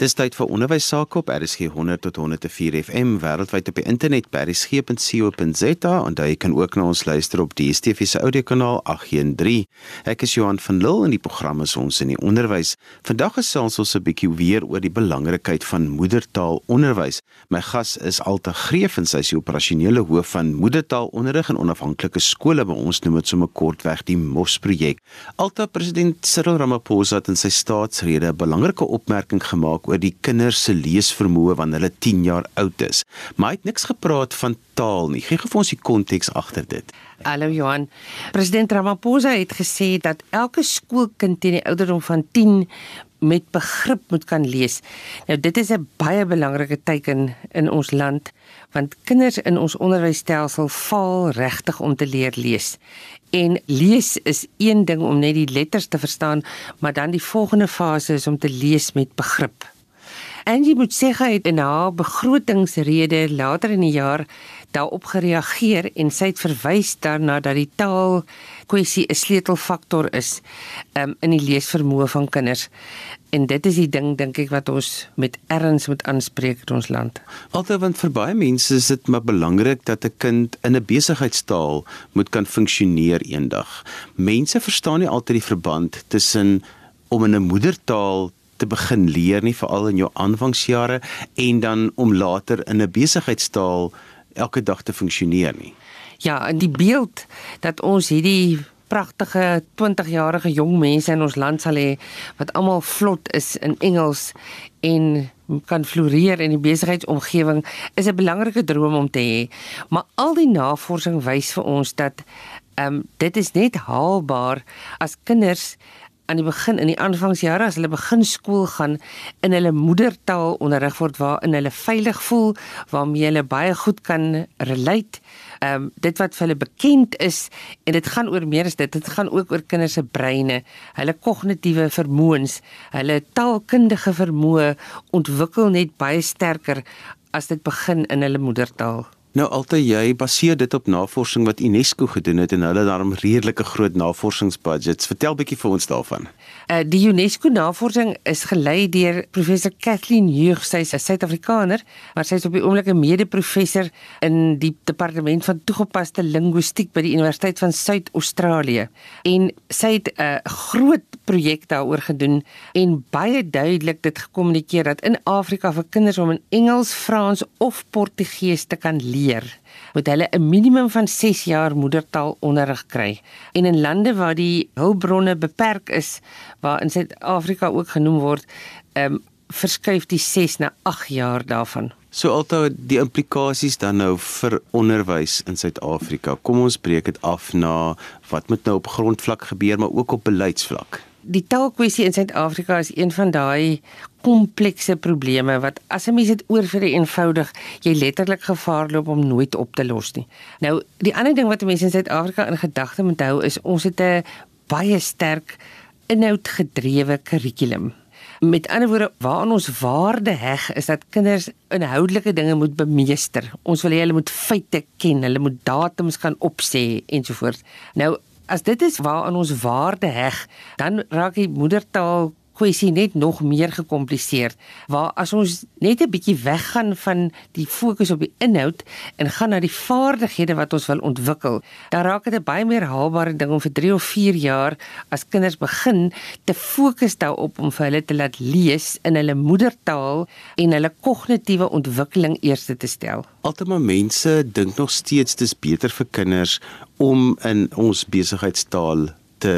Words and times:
Dis 0.00 0.14
tyd 0.16 0.32
vir 0.32 0.48
onderwys 0.48 0.86
sake 0.88 1.18
op 1.20 1.28
RSG 1.28 1.66
100 1.74 2.00
tot 2.06 2.16
104 2.16 2.78
FM 2.86 3.18
wêreldwyd 3.20 3.66
op 3.68 3.76
die 3.76 3.82
internet 3.84 4.30
by 4.32 4.46
rsg.co.za 4.46 5.90
en 6.06 6.14
jy 6.16 6.36
kan 6.40 6.54
ook 6.56 6.78
na 6.78 6.86
ons 6.88 7.02
luister 7.04 7.42
op 7.42 7.52
die 7.58 7.66
DSTV 7.68 8.08
se 8.08 8.22
audiokanaal 8.24 8.80
813. 8.88 9.66
Ek 10.08 10.24
is 10.24 10.38
Johan 10.38 10.56
van 10.64 10.78
Lille 10.80 11.04
en 11.04 11.12
die 11.12 11.20
program 11.20 11.60
is 11.60 11.74
ons 11.76 11.98
in 12.00 12.14
die 12.14 12.16
onderwys. 12.16 12.78
Vandag 13.04 13.34
gesels 13.42 13.76
ons 13.76 13.92
'n 13.94 14.00
bietjie 14.06 14.30
weer 14.32 14.64
oor 14.64 14.80
die 14.80 14.88
belangrikheid 14.88 15.64
van 15.68 15.90
moedertaalonderwys. 15.92 17.20
My 17.50 17.60
gas 17.60 17.98
is 17.98 18.22
Alta 18.24 18.52
Greef 18.52 18.96
en 18.96 19.04
sy 19.04 19.18
is 19.18 19.28
die 19.28 19.36
operasionele 19.36 20.00
hoof 20.00 20.32
van 20.32 20.54
moedertaalonderrig 20.54 21.50
in 21.50 21.58
onafhanklike 21.58 22.20
skole 22.20 22.64
by 22.64 22.72
ons 22.72 23.00
noem 23.04 23.16
dit 23.16 23.28
sommer 23.28 23.48
kortweg 23.52 24.04
die 24.04 24.16
MOS 24.16 24.58
projek. 24.58 24.98
Alta 25.36 25.66
president 25.66 26.24
Cyril 26.24 26.56
Ramaphosa 26.56 27.16
het 27.16 27.28
in 27.28 27.36
sy 27.36 27.50
staatsrede 27.50 28.32
'n 28.32 28.36
belangrike 28.36 28.88
opmerking 28.88 29.44
gemaak 29.44 29.89
oor 29.90 30.00
die 30.00 30.14
kinders 30.24 30.62
se 30.66 30.74
leesvermoë 30.76 31.58
wanneer 31.58 31.82
hulle 31.82 31.98
10 32.06 32.24
jaar 32.28 32.48
oud 32.62 32.86
is. 32.86 33.04
Maar 33.36 33.52
hy 33.52 33.60
het 33.60 33.70
niks 33.70 33.88
gepraat 33.90 34.36
van 34.38 34.56
taal 34.78 35.10
nie. 35.12 35.22
Gee 35.26 35.40
gou 35.40 35.50
ons 35.60 35.74
die 35.74 35.80
konteks 35.90 36.32
agter 36.38 36.66
dit. 36.70 36.94
Hallo 37.26 37.50
Johan. 37.52 37.88
President 38.32 38.72
Ramaphosa 38.72 39.34
het 39.36 39.52
gesê 39.58 39.96
dat 40.00 40.22
elke 40.30 40.64
skoolkind 40.64 41.42
teen 41.42 41.58
die 41.58 41.66
ouderdom 41.68 42.00
van 42.00 42.24
10 42.32 42.64
met 43.20 43.44
begrip 43.52 44.00
moet 44.08 44.24
kan 44.24 44.46
lees. 44.48 44.80
Nou 45.28 45.36
dit 45.40 45.56
is 45.56 45.70
'n 45.70 45.88
baie 45.96 46.24
belangrike 46.24 46.78
teken 46.82 47.34
in 47.52 47.70
ons 47.70 47.90
land 47.90 48.32
want 48.72 48.94
kinders 49.04 49.38
in 49.38 49.58
ons 49.58 49.76
onderwysstelsel 49.76 50.68
val 50.68 51.30
regtig 51.30 51.80
om 51.80 51.96
te 51.96 52.06
leer 52.06 52.32
lees. 52.36 52.78
En 53.30 53.60
lees 53.66 54.16
is 54.16 54.46
een 54.56 54.84
ding 54.84 55.02
om 55.02 55.18
net 55.18 55.34
die 55.34 55.50
letters 55.50 55.86
te 55.86 55.98
verstaan, 55.98 56.42
maar 56.78 56.92
dan 56.92 57.10
die 57.10 57.22
volgende 57.22 57.68
fase 57.68 58.14
is 58.14 58.26
om 58.26 58.38
te 58.38 58.48
lees 58.48 58.92
met 58.92 59.14
begrip. 59.14 59.66
Angie 60.44 60.74
hy 60.74 61.32
het 61.32 61.46
in 61.46 61.58
haar 61.58 61.92
begrotingsrede 61.92 63.28
later 63.30 63.70
in 63.70 63.80
die 63.80 63.92
jaar 63.92 64.26
daarop 64.70 65.04
gereageer 65.10 65.90
en 65.98 66.10
sy 66.14 66.30
het 66.30 66.40
verwys 66.40 66.94
daarna 67.02 67.40
dat 67.40 67.58
die 67.58 67.68
taal 67.76 68.22
kwessie 68.70 69.06
'n 69.08 69.14
sleutelfaktor 69.14 70.08
is 70.14 70.40
um, 70.94 71.14
in 71.20 71.30
die 71.30 71.42
leesvermoë 71.42 72.08
van 72.08 72.28
kinders. 72.28 72.68
En 73.30 73.46
dit 73.46 73.66
is 73.66 73.74
die 73.74 73.88
ding 73.88 74.16
dink 74.16 74.38
ek 74.38 74.50
wat 74.50 74.68
ons 74.68 75.08
met 75.14 75.38
erns 75.46 75.86
moet 75.86 76.02
aanspreek 76.02 76.58
in 76.66 76.74
ons 76.74 76.88
land. 76.88 77.20
Altyd 77.50 77.80
want 77.80 77.98
vir 77.98 78.10
baie 78.10 78.34
mense 78.34 78.74
is 78.74 78.86
dit 78.86 79.08
maar 79.08 79.22
belangrik 79.22 79.84
dat 79.84 80.04
'n 80.04 80.14
kind 80.18 80.56
in 80.62 80.76
'n 80.76 80.84
besigheidstaal 80.84 81.84
moet 82.12 82.28
kan 82.28 82.46
funksioneer 82.46 83.20
eendag. 83.22 83.84
Mense 84.14 84.60
verstaan 84.60 84.98
nie 85.00 85.08
altyd 85.08 85.36
die 85.36 85.50
verband 85.54 86.04
tussen 86.08 86.62
om 87.08 87.24
in 87.24 87.34
'n 87.34 87.42
moedertaal 87.42 88.30
te 88.60 88.68
begin 88.68 89.08
leer 89.10 89.42
nie 89.42 89.56
veral 89.56 89.88
in 89.90 90.00
jou 90.02 90.10
aanvangsjare 90.12 91.00
en 91.34 91.60
dan 91.64 91.88
om 91.94 92.14
later 92.14 92.60
in 92.68 92.82
'n 92.82 92.90
besigheidstaal 92.90 93.92
elke 94.34 94.62
dag 94.62 94.82
te 94.82 94.92
funksioneer 94.92 95.54
nie. 95.58 95.74
Ja, 96.18 96.48
en 96.48 96.58
die 96.58 96.68
beeld 96.68 97.26
dat 97.60 97.80
ons 97.80 98.08
hierdie 98.08 98.60
pragtige 98.90 99.62
20-jarige 99.74 100.50
jong 100.52 100.78
mense 100.78 101.12
in 101.12 101.22
ons 101.22 101.38
land 101.38 101.62
sal 101.62 101.78
hê 101.78 101.94
wat 102.40 102.52
almal 102.58 102.82
vlot 102.84 103.30
is 103.38 103.54
in 103.56 103.76
Engels 103.78 104.32
en 104.86 105.30
kan 105.70 105.84
floreer 105.84 106.40
in 106.40 106.54
die 106.54 106.62
besigheidsomgewing 106.62 107.64
is 107.94 108.06
'n 108.06 108.14
belangrike 108.14 108.64
droom 108.64 108.94
om 108.94 109.10
te 109.10 109.18
hê. 109.18 109.40
Maar 109.88 110.04
al 110.14 110.34
die 110.34 110.48
navorsing 110.48 111.22
wys 111.22 111.52
vir 111.52 111.64
ons 111.64 111.94
dat 111.94 112.22
ehm 112.74 112.94
um, 112.94 113.02
dit 113.16 113.36
is 113.36 113.52
net 113.52 113.74
haalbaar 113.74 114.62
as 114.98 115.16
kinders 115.22 115.76
aan 116.30 116.38
die 116.38 116.46
begin 116.46 116.78
in 116.78 116.92
die 116.92 116.98
aanvangsjare 117.02 117.66
as 117.66 117.76
hulle 117.78 117.90
begin 117.90 118.22
skool 118.26 118.68
gaan 118.70 118.96
in 119.46 119.54
hulle 119.56 119.72
moedertaal 119.74 120.54
onderrig 120.62 121.00
word 121.02 121.18
waarin 121.18 121.56
hulle 121.58 121.72
veilig 121.74 122.20
voel, 122.22 122.54
waarmee 122.92 123.26
hulle 123.26 123.42
baie 123.42 123.74
goed 123.74 124.04
kan 124.06 124.46
relate. 124.70 125.18
Ehm 125.60 125.74
um, 125.74 125.90
dit 126.00 126.22
wat 126.22 126.36
vir 126.36 126.46
hulle 126.46 126.58
bekend 126.62 127.18
is 127.20 127.48
en 127.84 127.98
dit 127.98 128.12
gaan 128.14 128.30
oor 128.30 128.46
meer 128.46 128.70
as 128.70 128.78
dit, 128.78 128.92
dit 128.92 129.12
gaan 129.16 129.30
ook 129.30 129.52
oor 129.52 129.66
kinders 129.66 129.98
se 129.98 130.06
breine, 130.06 130.62
hulle 130.96 131.18
kognitiewe 131.26 131.90
vermoëns, 131.90 132.60
hulle 132.94 133.20
taalkundige 133.34 134.14
vermoë 134.22 134.74
ontwikkel 135.16 135.74
net 135.74 135.96
baie 135.98 136.22
sterker 136.22 136.84
as 137.34 137.50
dit 137.50 137.62
begin 137.62 138.06
in 138.06 138.22
hulle 138.22 138.38
moedertaal. 138.38 139.08
Nou 139.38 139.44
altyd 139.54 139.84
jy 139.86 140.14
baseer 140.18 140.56
dit 140.58 140.72
op 140.74 140.88
navorsing 140.90 141.44
wat 141.46 141.60
UNESCO 141.62 142.08
gedoen 142.10 142.40
het 142.42 142.50
en 142.50 142.64
hulle 142.66 142.82
daarom 142.82 143.12
redelike 143.14 143.62
groot 143.62 143.94
navorsingsbudgets. 143.94 145.06
Vertel 145.06 145.36
bietjie 145.38 145.58
vir 145.60 145.76
ons 145.76 145.86
daarvan. 145.86 146.26
Uh 146.66 146.80
die 146.82 147.04
UNESCO 147.06 147.52
navorsing 147.54 148.16
is 148.26 148.42
gelei 148.50 148.88
deur 148.90 149.20
professor 149.30 149.70
Kathleen 149.78 150.26
Huug, 150.34 150.64
sy 150.66 150.80
is 150.82 150.94
'n 150.94 150.98
Suid-Afrikaner, 150.98 151.84
maar 152.14 152.24
sy 152.24 152.40
is 152.42 152.46
op 152.46 152.56
die 152.58 152.64
oomblik 152.64 152.88
'n 152.88 152.98
mede-professor 152.98 153.86
in 154.20 154.58
die 154.58 154.74
departement 154.84 155.44
van 155.44 155.60
toegepaste 155.64 156.22
linguistiek 156.22 156.92
by 156.92 157.02
die 157.02 157.14
Universiteit 157.14 157.58
van 157.58 157.72
Suid-Australië. 157.72 158.88
En 159.22 159.52
sy 159.68 159.92
het 159.92 160.10
'n 160.10 160.22
uh, 160.22 160.38
groot 160.42 161.06
projek 161.24 161.68
daaroor 161.68 162.02
gedoen 162.02 162.42
en 162.74 163.04
baie 163.10 163.50
duidelik 163.50 164.02
dit 164.02 164.18
gekommunikeer 164.18 164.84
dat 164.84 165.00
in 165.02 165.18
Afrika 165.22 165.72
vir 165.72 165.84
kinders 165.88 166.18
om 166.18 166.30
in 166.30 166.42
Engels, 166.48 166.92
Frans 166.92 167.44
of 167.58 167.84
Portugees 167.90 168.64
te 168.64 168.76
kan 168.76 168.98
leer 168.98 169.19
leer, 169.20 169.58
moet 169.94 170.06
hulle 170.06 170.28
'n 170.30 170.48
minimum 170.48 170.90
van 170.90 171.08
6 171.08 171.44
jaar 171.44 171.76
moedertaal 171.76 172.36
onderrig 172.40 172.86
kry. 172.86 173.20
En 173.52 173.64
in 173.64 173.80
lande 173.80 174.14
waar 174.14 174.34
die 174.34 174.70
hulpbronne 174.74 175.36
beperk 175.36 175.88
is, 175.88 176.20
waar 176.60 176.82
in 176.82 176.90
Suid-Afrika 176.90 177.66
ook 177.66 177.88
genoem 177.88 178.18
word, 178.18 178.44
ehm 178.92 179.12
um, 179.12 179.22
verskuif 179.52 180.06
die 180.06 180.18
6 180.18 180.56
na 180.56 180.72
8 180.82 181.08
jaar 181.08 181.46
daarvan. 181.46 181.92
So 182.10 182.30
altyd 182.30 182.72
die 182.76 182.98
implikasies 182.98 183.78
dan 183.78 183.96
nou 183.96 184.18
vir 184.18 184.60
onderwys 184.70 185.42
in 185.46 185.56
Suid-Afrika. 185.56 186.36
Kom 186.42 186.60
ons 186.60 186.76
breek 186.76 187.04
dit 187.04 187.20
af 187.22 187.52
na 187.52 187.96
wat 188.30 188.48
moet 188.48 188.64
nou 188.64 188.76
op 188.76 188.86
grondvlak 188.86 189.42
gebeur, 189.42 189.78
maar 189.78 189.90
ook 189.90 190.12
op 190.12 190.24
beleidsvlak 190.24 191.09
die 191.22 191.44
taalkwessie 191.46 192.04
in 192.04 192.12
Suid-Afrika 192.12 192.78
is 192.78 192.90
een 192.96 193.12
van 193.12 193.30
daai 193.30 193.80
komplekse 194.24 194.96
probleme 194.96 195.58
wat 195.60 195.80
as 195.88 196.06
'n 196.08 196.14
mens 196.14 196.28
dit 196.28 196.44
oor 196.48 196.62
vir 196.62 196.82
eenvoudig 196.82 197.52
jy 197.80 197.94
letterlik 197.94 198.42
gevaar 198.42 198.90
loop 198.90 199.08
om 199.08 199.26
nooit 199.26 199.54
op 199.54 199.74
te 199.74 199.84
los 199.84 200.12
nie. 200.12 200.26
Nou, 200.60 200.82
die 200.98 201.16
ander 201.16 201.34
ding 201.34 201.48
wat 201.48 201.64
mense 201.64 201.84
in 201.84 201.90
Suid-Afrika 201.90 202.46
in 202.46 202.58
gedagte 202.58 203.02
moet 203.02 203.20
hou 203.20 203.44
is 203.44 203.60
ons 203.60 203.82
het 203.82 204.00
'n 204.00 204.24
baie 204.66 204.98
sterk 204.98 205.56
inhoudgedrewe 206.06 207.18
kurrikulum. 207.22 207.92
Met 208.40 208.68
ander 208.68 208.88
woorde, 208.88 209.12
waar 209.18 209.46
ons 209.46 209.80
waarde 209.80 210.30
heg 210.30 210.72
is 210.72 210.86
dat 210.86 211.04
kinders 211.08 211.48
inhoudelike 211.68 212.32
dinge 212.32 212.54
moet 212.54 212.76
bemeester. 212.76 213.52
Ons 213.62 213.82
wil 213.82 213.92
hê 213.92 214.00
hulle 214.00 214.12
moet 214.12 214.30
feite 214.30 214.84
ken, 214.96 215.22
hulle 215.22 215.38
moet 215.38 215.58
datums 215.62 216.18
kan 216.18 216.36
opsê 216.38 217.02
ensovoorts. 217.06 217.60
Nou 217.94 218.16
as 218.50 218.64
dit 218.66 218.82
is 218.82 218.98
waaraan 218.98 219.38
ons 219.38 219.54
waarde 219.62 220.10
heg, 220.10 220.46
dan 220.76 221.04
raak 221.08 221.38
die 221.38 221.48
moedertaal 221.48 222.32
kwessie 222.60 222.92
net 222.92 223.14
nog 223.16 223.40
meer 223.40 223.72
gekompliseer. 223.72 224.52
Waar 224.92 225.14
as 225.16 225.32
ons 225.32 225.64
net 225.80 226.00
'n 226.00 226.10
bietjie 226.10 226.36
weggaan 226.36 226.96
van 226.96 227.32
die 227.56 227.66
fokus 227.66 228.10
op 228.10 228.20
die 228.20 228.32
inhoud 228.38 228.82
en 229.16 229.30
gaan 229.30 229.50
na 229.50 229.60
die 229.60 229.72
vaardighede 229.72 230.54
wat 230.54 230.72
ons 230.72 230.86
wil 230.86 231.00
ontwikkel, 231.00 231.62
dan 231.90 232.02
raak 232.04 232.24
dit 232.24 232.34
'n 232.34 232.44
baie 232.44 232.64
meer 232.64 232.84
haalbare 232.84 233.36
ding 233.36 233.50
om 233.50 233.60
vir 233.60 233.72
3 233.72 233.94
of 233.94 234.02
4 234.02 234.34
jaar 234.34 234.76
as 235.08 235.24
kinders 235.28 235.56
begin 235.56 236.12
te 236.44 236.54
fokus 236.54 237.16
daarop 237.16 237.58
om 237.58 237.70
vir 237.72 237.86
hulle 237.86 238.04
te 238.04 238.14
laat 238.14 238.38
lees 238.38 238.98
in 239.02 239.14
hulle 239.14 239.34
moedertaal 239.34 240.28
en 240.56 240.72
hulle 240.72 240.92
kognitiewe 241.00 241.70
ontwikkeling 241.70 242.36
eers 242.42 242.64
te 242.64 242.86
stel. 242.86 243.24
Altemal 243.40 243.80
mense 243.80 244.44
dink 244.52 244.76
nog 244.76 244.90
steeds 244.90 245.34
dis 245.34 245.54
beter 245.54 245.90
vir 245.90 246.06
kinders 246.10 246.60
om 246.96 247.38
in 247.42 247.68
ons 247.76 248.04
besigheidstaal 248.04 249.19
te 249.40 249.54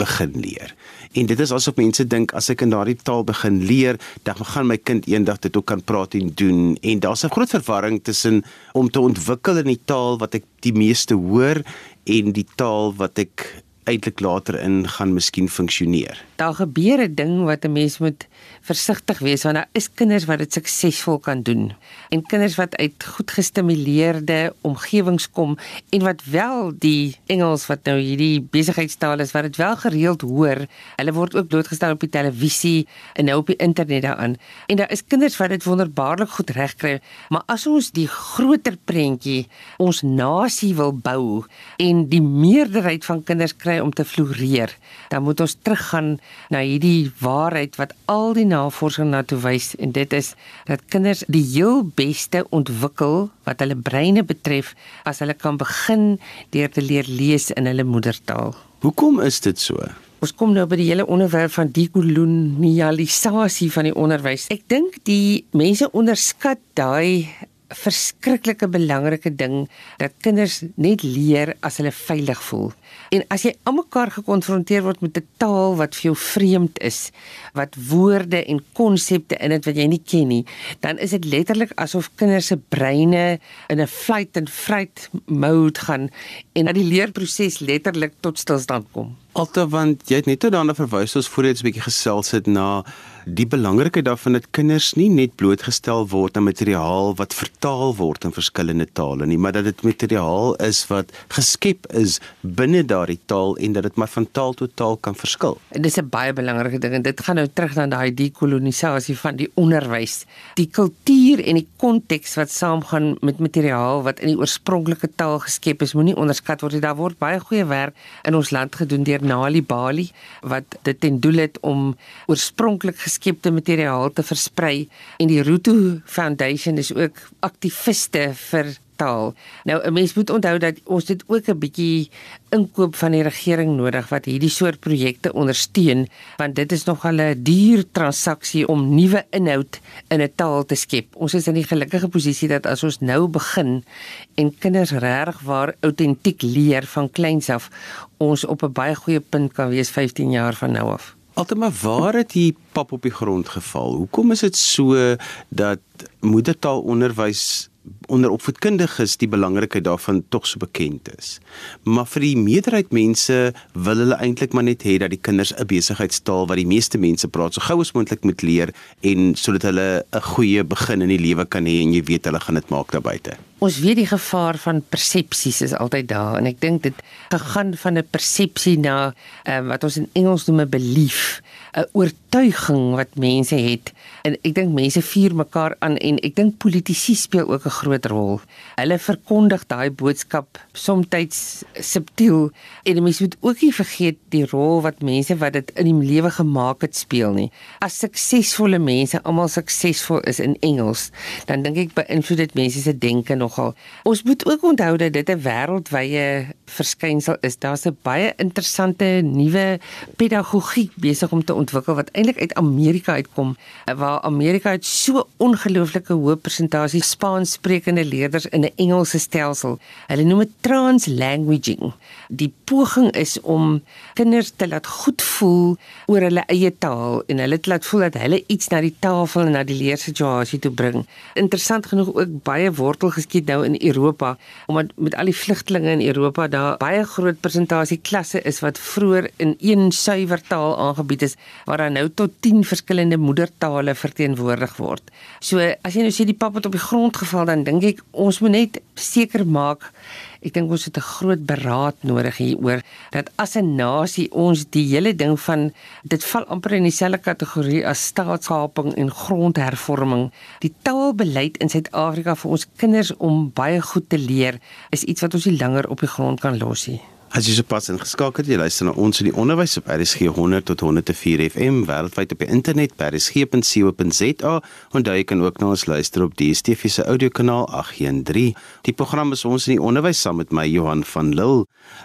begin 0.00 0.32
leer. 0.40 0.74
En 1.14 1.28
dit 1.30 1.40
is 1.40 1.52
asof 1.54 1.76
mense 1.78 2.06
dink 2.10 2.32
as 2.34 2.50
ek 2.50 2.64
in 2.66 2.72
daardie 2.74 2.96
taal 3.06 3.22
begin 3.26 3.60
leer, 3.68 3.98
dan 4.26 4.40
gaan 4.50 4.66
my 4.70 4.78
kind 4.78 5.06
eendag 5.10 5.38
dit 5.44 5.56
ook 5.56 5.68
kan 5.70 5.82
praat 5.86 6.16
en 6.18 6.32
doen. 6.34 6.74
En 6.82 7.02
daar's 7.04 7.24
'n 7.24 7.34
groot 7.34 7.50
verwarring 7.50 8.02
tussen 8.02 8.42
om 8.72 8.90
te 8.90 9.00
ontwikkel 9.00 9.58
in 9.62 9.70
die 9.70 9.84
taal 9.84 10.18
wat 10.18 10.34
ek 10.34 10.44
die 10.60 10.72
meeste 10.72 11.14
hoor 11.14 11.62
en 12.04 12.32
die 12.32 12.46
taal 12.56 12.94
wat 12.96 13.18
ek 13.18 13.62
eintlik 13.84 14.20
later 14.20 14.58
in 14.60 14.88
gaan 14.88 15.12
miskien 15.14 15.48
funksioneer. 15.48 16.24
Daar 16.36 16.54
gebeur 16.54 16.98
'n 17.02 17.14
ding 17.14 17.44
wat 17.44 17.64
'n 17.64 17.72
mens 17.72 17.98
moet 17.98 18.26
versigtig 18.60 19.18
wees 19.18 19.42
want 19.42 19.54
daar 19.54 19.68
is 19.72 19.92
kinders 19.92 20.24
wat 20.24 20.38
dit 20.38 20.52
suksesvol 20.52 21.18
kan 21.18 21.42
doen 21.42 21.72
en 22.08 22.22
kinders 22.26 22.56
wat 22.56 22.76
uit 22.76 23.04
goed 23.04 23.30
gestimuleerde 23.30 24.54
omgewings 24.60 25.30
kom 25.30 25.58
en 25.90 26.02
wat 26.02 26.24
wel 26.24 26.72
die 26.78 27.16
Engels 27.26 27.66
wat 27.66 27.84
nou 27.84 27.98
hierdie 27.98 28.40
besigheidstaal 28.40 29.20
is 29.20 29.32
wat 29.32 29.42
dit 29.42 29.56
wel 29.56 29.76
gereeld 29.76 30.20
hoor. 30.20 30.66
Hulle 30.96 31.12
word 31.12 31.34
ook 31.34 31.48
blootgestel 31.48 31.90
op 31.96 32.00
die 32.00 32.08
televisie 32.08 32.86
en 33.14 33.24
nou 33.24 33.38
op 33.38 33.46
die 33.46 33.56
internet 33.56 34.02
daaraan. 34.02 34.36
En 34.66 34.76
daar 34.76 34.90
is 34.90 35.04
kinders 35.04 35.36
wat 35.36 35.48
dit 35.48 35.64
wonderbaarlik 35.64 36.28
goed 36.28 36.50
regkry, 36.50 37.00
maar 37.28 37.42
as 37.46 37.66
ons 37.66 37.90
die 37.90 38.08
groter 38.08 38.76
prentjie 38.84 39.46
ons 39.76 40.02
nasie 40.02 40.74
wil 40.74 40.92
bou 40.92 41.44
en 41.76 42.08
die 42.08 42.22
meerderheid 42.22 43.04
van 43.04 43.22
kinders 43.22 43.56
kry 43.56 43.73
kry 43.74 43.82
om 43.82 43.90
te 43.92 44.04
floreer, 44.04 44.70
dan 45.10 45.24
moet 45.24 45.40
ons 45.40 45.56
teruggaan 45.62 46.18
na 46.50 46.62
hierdie 46.62 47.10
waarheid 47.20 47.76
wat 47.76 47.94
al 48.06 48.34
die 48.34 48.46
navorsing 48.46 49.10
na 49.10 49.22
toe 49.22 49.38
wys 49.42 49.74
en 49.78 49.92
dit 49.92 50.12
is 50.12 50.34
dat 50.68 50.80
kinders 50.90 51.24
die 51.28 51.42
heel 51.42 51.82
beste 51.96 52.44
ontwikkel 52.50 53.30
wat 53.44 53.60
hulle 53.60 53.76
breine 53.76 54.22
betref 54.22 54.74
as 55.04 55.20
hulle 55.20 55.34
kan 55.34 55.56
begin 55.58 56.18
deur 56.54 56.70
te 56.70 56.82
leer 56.82 57.04
lees 57.08 57.50
in 57.54 57.66
hulle 57.66 57.84
moedertaal. 57.84 58.54
Hoekom 58.84 59.20
is 59.20 59.40
dit 59.40 59.58
so? 59.58 59.80
Ons 60.24 60.32
kom 60.32 60.54
nou 60.56 60.64
by 60.68 60.78
die 60.80 60.88
hele 60.88 61.04
onderwerp 61.04 61.52
van 61.52 61.68
dekolonialisasie 61.74 63.68
van 63.74 63.84
die 63.90 63.96
onderwys. 63.96 64.46
Ek 64.52 64.62
dink 64.72 65.02
die 65.04 65.44
mense 65.52 65.90
onderskat 65.92 66.62
daai 66.78 67.28
verskriklike 67.74 68.68
belangrike 68.68 69.30
ding 69.34 69.68
dat 70.00 70.14
kinders 70.24 70.62
net 70.80 71.02
leer 71.02 71.54
as 71.60 71.78
hulle 71.80 71.92
veilig 71.92 72.40
voel. 72.48 72.72
En 73.14 73.24
as 73.34 73.44
jy 73.46 73.54
almekaar 73.68 74.12
gekonfronteer 74.18 74.84
word 74.86 75.00
met 75.00 75.18
'n 75.18 75.26
taal 75.38 75.76
wat 75.76 75.94
vir 75.94 76.12
jou 76.12 76.16
vreemd 76.16 76.78
is, 76.78 77.10
wat 77.54 77.74
woorde 77.90 78.44
en 78.44 78.64
konsepte 78.72 79.36
in 79.36 79.50
dit 79.50 79.64
wat 79.64 79.76
jy 79.76 79.86
nie 79.86 80.02
ken 80.04 80.28
nie, 80.28 80.44
dan 80.80 80.98
is 80.98 81.10
dit 81.10 81.24
letterlik 81.24 81.72
asof 81.76 82.10
kinders 82.16 82.46
se 82.46 82.56
breine 82.56 83.38
in 83.68 83.80
'n 83.80 83.86
flight 83.86 84.36
and 84.36 84.50
fright 84.50 85.10
mode 85.26 85.78
gaan 85.78 86.10
en 86.52 86.64
dat 86.64 86.74
die 86.74 86.84
leerproses 86.84 87.58
letterlik 87.58 88.12
tot 88.20 88.38
stilstand 88.38 88.86
kom. 88.92 89.23
Alta 89.34 89.64
want 89.66 90.04
jy 90.06 90.20
het 90.20 90.28
net 90.30 90.44
nou 90.46 90.52
daarna 90.54 90.76
verwys 90.78 91.16
ons 91.18 91.28
voorheen 91.28 91.56
'n 91.58 91.66
bietjie 91.66 91.82
gesels 91.82 92.30
het 92.30 92.46
na 92.46 92.84
die 93.24 93.46
belangrikheid 93.48 94.04
daarvan 94.04 94.36
dat 94.36 94.50
kinders 94.52 94.92
nie 94.98 95.08
net 95.08 95.32
blootgestel 95.40 96.04
word 96.12 96.36
aan 96.36 96.44
materiaal 96.44 97.14
wat 97.16 97.34
vertaal 97.34 97.94
word 97.96 98.24
in 98.28 98.34
verskillende 98.36 98.86
tale 98.92 99.26
nie, 99.26 99.38
maar 99.38 99.52
dat 99.56 99.64
dit 99.64 99.82
materiaal 99.82 100.54
is 100.60 100.82
wat 100.90 101.12
geskep 101.32 101.88
is 101.96 102.20
binne 102.42 102.84
daardie 102.84 103.18
taal 103.26 103.56
en 103.56 103.72
dat 103.72 103.82
dit 103.88 103.96
maar 103.96 104.12
van 104.12 104.26
taal 104.30 104.52
tot 104.52 104.76
taal 104.76 104.96
kan 104.96 105.16
verskil. 105.16 105.58
En 105.72 105.82
dis 105.82 105.96
'n 105.96 106.08
baie 106.08 106.32
belangrike 106.32 106.78
ding 106.78 106.94
en 106.94 107.02
dit 107.02 107.20
gaan 107.20 107.36
nou 107.36 107.48
terug 107.48 107.74
na 107.74 107.86
daai 107.86 108.14
dekolonisasie 108.14 109.16
van 109.18 109.36
die 109.36 109.50
onderwys. 109.54 110.26
Die 110.54 110.68
kultuur 110.68 111.44
en 111.44 111.54
die 111.54 111.68
konteks 111.76 112.34
wat 112.34 112.50
saamgaan 112.50 113.16
met 113.20 113.38
materiaal 113.38 114.02
wat 114.02 114.20
in 114.20 114.28
die 114.28 114.38
oorspronklike 114.38 115.08
taal 115.16 115.38
geskep 115.38 115.82
is, 115.82 115.94
moenie 115.94 116.16
onderskat 116.16 116.60
word 116.60 116.72
nie. 116.72 116.80
Daar 116.80 116.96
word 116.96 117.18
baie 117.18 117.40
goeie 117.40 117.64
werk 117.64 117.96
in 118.22 118.34
ons 118.34 118.50
land 118.50 118.74
gedoen 118.74 119.02
deur 119.02 119.23
Nali 119.24 119.62
Bali 119.62 120.08
wat 120.42 120.78
dit 120.86 121.00
ten 121.00 121.20
doel 121.20 121.42
het 121.44 121.58
om 121.60 121.96
oorspronklik 122.26 122.98
geskepte 123.02 123.50
materiaal 123.50 124.12
te 124.12 124.22
versprei. 124.22 124.88
En 125.18 125.30
die 125.32 125.42
Ruto 125.42 126.00
Foundation 126.04 126.78
is 126.78 126.92
ook 126.94 127.18
aktiviste 127.40 128.30
vir 128.50 128.74
taal. 128.96 129.34
Nou 129.64 129.82
'n 129.82 129.92
mens 129.92 130.14
moet 130.14 130.30
onthou 130.30 130.58
dat 130.58 130.80
ons 130.84 131.04
dit 131.04 131.24
ook 131.26 131.48
'n 131.48 131.58
bietjie 131.58 132.10
inkoop 132.50 132.96
van 132.96 133.12
die 133.12 133.22
regering 133.22 133.76
nodig 133.76 134.08
wat 134.08 134.24
hierdie 134.24 134.50
soort 134.50 134.80
projekte 134.80 135.32
ondersteun 135.32 136.08
want 136.36 136.54
dit 136.54 136.72
is 136.72 136.84
nogal 136.84 137.20
'n 137.20 137.42
duur 137.42 137.84
transaksie 137.92 138.68
om 138.68 138.94
nuwe 138.94 139.24
inhoud 139.30 139.80
in 140.08 140.20
'n 140.20 140.32
taal 140.34 140.64
te 140.64 140.74
skep. 140.74 141.16
Ons 141.16 141.34
is 141.34 141.46
in 141.46 141.54
die 141.54 141.66
gelukkige 141.66 142.08
posisie 142.08 142.48
dat 142.48 142.66
as 142.66 142.82
ons 142.82 143.00
nou 143.00 143.28
begin 143.28 143.84
en 144.34 144.58
kinders 144.58 144.90
regtig 144.90 145.40
waar 145.40 145.74
autentiek 145.80 146.42
leer 146.42 146.86
van 146.86 147.10
kleins 147.10 147.50
af, 147.50 147.70
ons 148.16 148.44
op 148.44 148.62
'n 148.62 148.72
baie 148.72 148.94
goeie 148.94 149.20
punt 149.20 149.52
kan 149.52 149.68
wees 149.68 149.90
15 149.90 150.30
jaar 150.30 150.54
van 150.54 150.72
nou 150.72 150.92
af. 150.92 151.16
Altema 151.34 151.70
waar 151.82 152.14
het 152.14 152.32
hier 152.32 152.54
pap 152.72 152.92
op 152.92 153.02
die 153.02 153.10
grond 153.10 153.48
geval? 153.48 153.94
Hoekom 153.94 154.30
is 154.30 154.40
dit 154.40 154.56
so 154.56 155.16
dat 155.48 155.80
moedertaalonderwys 156.20 157.68
onder 158.06 158.30
opvoedkundiges 158.30 159.16
die 159.20 159.28
belangrikheid 159.28 159.84
daarvan 159.84 160.22
tog 160.28 160.46
so 160.46 160.58
bekend 160.58 161.08
is. 161.18 161.38
Maar 161.82 162.06
vir 162.08 162.26
die 162.26 162.36
meerderheid 162.36 162.92
mense 162.92 163.38
wil 163.72 164.02
hulle 164.04 164.18
eintlik 164.20 164.52
maar 164.56 164.66
net 164.66 164.84
hê 164.86 164.98
dat 165.00 165.12
die 165.12 165.20
kinders 165.20 165.52
'n 165.56 165.66
besigheidstaal 165.66 166.46
wat 166.46 166.56
die 166.56 166.66
meeste 166.66 166.98
mense 166.98 167.28
praat 167.28 167.54
so 167.54 167.60
gou 167.60 167.80
as 167.80 167.92
moontlik 167.92 168.24
moet 168.24 168.42
leer 168.42 168.74
en 169.00 169.34
sodat 169.34 169.62
hulle 169.62 170.04
'n 170.12 170.20
goeie 170.20 170.64
begin 170.64 171.02
in 171.02 171.08
die 171.08 171.18
lewe 171.18 171.44
kan 171.44 171.64
hê 171.64 171.80
en 171.80 171.92
jy 171.92 172.02
weet 172.02 172.24
hulle 172.24 172.40
gaan 172.40 172.54
dit 172.54 172.68
maak 172.68 172.92
daar 172.92 173.02
buite. 173.02 173.36
Ons 173.58 173.78
weet 173.80 173.96
die 173.96 174.06
gevaar 174.06 174.58
van 174.58 174.82
persepsies 174.88 175.62
is 175.62 175.74
altyd 175.74 176.08
daar 176.08 176.36
en 176.38 176.46
ek 176.46 176.60
dink 176.60 176.82
dit 176.82 176.94
gegaan 177.30 177.74
van 177.76 177.98
'n 177.98 178.08
persepsie 178.10 178.78
na 178.78 179.14
um, 179.48 179.66
wat 179.68 179.84
ons 179.84 179.96
in 179.96 180.08
Engels 180.12 180.46
noem 180.46 180.60
'n 180.60 180.68
belief, 180.68 181.40
'n 181.72 181.86
oortuiging 181.92 182.23
wat 182.34 183.14
mense 183.14 183.54
het. 183.54 183.92
En 184.26 184.34
ek 184.42 184.54
dink 184.56 184.72
mense 184.74 184.98
vier 185.02 185.34
mekaar 185.36 185.76
aan 185.78 185.94
en 186.02 186.16
ek 186.26 186.34
dink 186.34 186.56
politici 186.58 187.14
speel 187.14 187.46
ook 187.46 187.66
'n 187.66 187.70
groot 187.70 188.06
rol. 188.06 188.40
Hulle 188.74 188.98
verkondig 188.98 189.66
daai 189.66 189.90
boodskap 189.90 190.58
soms 190.72 191.64
subtiel 191.78 192.50
en 192.82 193.02
mense 193.02 193.22
moet 193.22 193.36
ook 193.40 193.60
nie 193.62 193.72
vergeet 193.72 194.16
die 194.30 194.46
rol 194.46 194.82
wat 194.82 195.02
mense 195.02 195.36
wat 195.36 195.52
dit 195.52 195.70
in 195.76 195.84
die 195.84 196.06
lewe 196.12 196.30
gemaak 196.30 196.80
het 196.80 196.96
speel 196.96 197.32
nie. 197.32 197.50
As 197.78 197.98
suksesvolle 197.98 198.78
mense 198.78 199.22
almal 199.22 199.48
suksesvol 199.48 200.20
is 200.20 200.40
in 200.40 200.56
Engels, 200.60 201.10
dan 201.46 201.62
dink 201.62 201.76
ek 201.76 201.94
beïnvloed 201.94 202.38
dit 202.38 202.54
mense 202.54 202.80
se 202.80 202.98
denke 202.98 203.34
nogal. 203.34 203.74
Ons 204.04 204.22
moet 204.22 204.46
ook 204.46 204.62
onthou 204.62 204.96
dat 204.96 205.12
dit 205.12 205.28
'n 205.28 205.40
wêreldwye 205.40 206.46
verskynsel 206.66 207.36
is. 207.40 207.58
Daar's 207.58 207.86
'n 207.86 207.96
baie 208.02 208.32
interessante 208.36 209.04
nuwe 209.22 209.78
pedagogiek 210.16 210.92
besig 210.96 211.32
om 211.32 211.44
te 211.44 211.54
ontwikkel 211.54 211.94
wat 211.94 212.10
eintlik 212.24 212.40
uit 212.40 212.54
Amerika 212.54 213.12
uitkom, 213.12 213.56
waar 213.96 214.20
Amerika 214.20 214.70
het 214.70 214.86
so 214.86 215.26
ongelooflike 215.36 216.14
hoë 216.16 216.36
persentasie 216.40 217.02
Spaans 217.04 217.56
sprekende 217.58 218.04
leerders 218.04 218.46
in 218.46 218.64
'n 218.64 218.72
Engelse 218.76 219.18
stelsel. 219.18 219.78
Hulle 220.06 220.24
noem 220.24 220.38
dit 220.38 220.50
translanguaging. 220.60 221.92
Die 222.28 222.52
poging 222.64 223.10
is 223.10 223.40
om 223.40 223.82
kinders 224.14 224.52
te 224.56 224.68
laat 224.68 224.86
goed 224.86 225.22
voel 225.22 225.76
oor 226.06 226.20
hulle 226.20 226.44
eie 226.46 226.72
taal 226.78 227.22
en 227.26 227.38
hulle 227.38 227.60
te 227.60 227.70
laat 227.70 227.86
voel 227.86 228.00
dat 228.00 228.14
hulle 228.14 228.44
iets 228.46 228.68
na 228.68 228.80
die 228.80 228.94
tafel 228.98 229.40
en 229.40 229.52
na 229.52 229.64
die 229.64 229.76
leersituasie 229.76 230.58
toe 230.58 230.72
bring. 230.72 231.06
Interessant 231.34 231.86
genoeg 231.86 232.14
ook 232.14 232.42
baie 232.42 232.72
wortel 232.72 233.10
geskiet 233.10 233.46
nou 233.46 233.64
in 233.64 233.76
Europa 233.80 234.36
omdat 234.66 234.92
met 234.96 235.14
al 235.14 235.24
die 235.24 235.36
vlugtelinge 235.36 235.90
in 235.90 236.06
Europa 236.06 236.48
daar 236.48 236.76
baie 236.76 237.04
groot 237.04 237.40
persentasie 237.40 237.98
klasse 238.02 238.42
is 238.42 238.60
wat 238.60 238.78
vroeër 238.78 239.30
in 239.36 239.56
een 239.60 239.92
suiwer 239.92 240.40
taal 240.40 240.78
aangebied 240.78 241.22
is 241.22 241.36
waar 241.64 241.76
daar 241.76 241.90
nou 241.90 242.13
tot 242.14 242.32
10 242.40 242.64
verskillende 242.64 243.18
moedertale 243.20 243.94
verteenwoordig 243.94 244.76
word. 244.76 245.10
So 245.40 245.58
as 245.58 245.94
jy 245.94 246.06
nou 246.06 246.14
sê 246.14 246.26
die 246.28 246.36
pap 246.38 246.54
het 246.58 246.66
op 246.66 246.76
die 246.76 246.82
grond 246.82 247.16
geval 247.16 247.48
dan 247.50 247.64
dink 247.66 247.84
ek 247.84 248.04
ons 248.12 248.40
moet 248.44 248.54
net 248.54 248.82
seker 248.94 249.44
maak 249.46 249.90
ek 250.44 250.52
dink 250.52 250.70
ons 250.70 250.84
het 250.84 250.96
'n 250.98 251.10
groot 251.16 251.42
beraad 251.46 251.96
nodig 252.02 252.36
hieroor 252.36 252.82
dat 253.10 253.30
as 253.36 253.56
'n 253.56 253.76
nasie 253.76 254.28
ons 254.32 254.64
die 254.70 254.86
hele 254.92 255.12
ding 255.16 255.40
van 255.40 255.72
dit 256.04 256.24
val 256.24 256.44
amper 256.44 256.72
in 256.72 256.84
dieselfde 256.84 257.18
kategorie 257.18 257.86
as 257.86 258.06
staatskaping 258.12 258.94
en 258.96 259.10
grondhervorming 259.10 260.30
die 260.60 260.74
taalbeleid 260.82 261.56
in 261.56 261.68
Suid-Afrika 261.68 262.34
vir 262.34 262.50
ons 262.50 262.66
kinders 262.76 263.16
om 263.16 263.50
baie 263.54 263.80
goed 263.80 264.08
te 264.08 264.18
leer 264.18 264.60
is 264.90 265.04
iets 265.04 265.20
wat 265.22 265.34
ons 265.34 265.46
nie 265.46 265.58
langer 265.58 265.88
op 265.88 266.00
die 266.00 266.14
grond 266.16 266.40
kan 266.40 266.58
los 266.58 266.86
nie 266.88 267.00
As 267.34 267.48
jy 267.50 267.56
sopas 267.56 267.88
ingeskakel 267.90 268.44
het, 268.44 268.50
jy 268.52 268.56
luister 268.60 268.86
na 268.86 268.92
ons 269.02 269.18
in 269.18 269.26
die 269.26 269.34
onderwys 269.34 269.72
op 269.80 269.88
RSG 269.90 270.28
100 270.36 270.68
tot 270.68 270.84
104 270.86 271.40
FM 271.48 271.80
wêreldwyd 271.88 272.30
op 272.30 272.44
die 272.44 272.46
internet 272.54 272.92
by 272.94 273.08
rsg.co.za 273.08 274.52
en 274.94 275.08
jy 275.08 275.24
kan 275.26 275.42
ook 275.42 275.58
na 275.58 275.72
ons 275.74 275.82
luister 275.90 276.22
op 276.22 276.36
die 276.38 276.52
DSTV 276.52 276.92
se 276.94 277.02
audiokanaal 277.02 277.66
813. 277.74 278.54
Die 278.86 278.94
program 278.94 279.34
is 279.34 279.42
ons 279.50 279.66
in 279.66 279.74
die 279.74 279.82
onderwys 279.82 280.20
saam 280.22 280.38
met 280.38 280.54
my 280.54 280.62
Johan 280.70 281.02
van 281.10 281.32
Lille. 281.34 281.64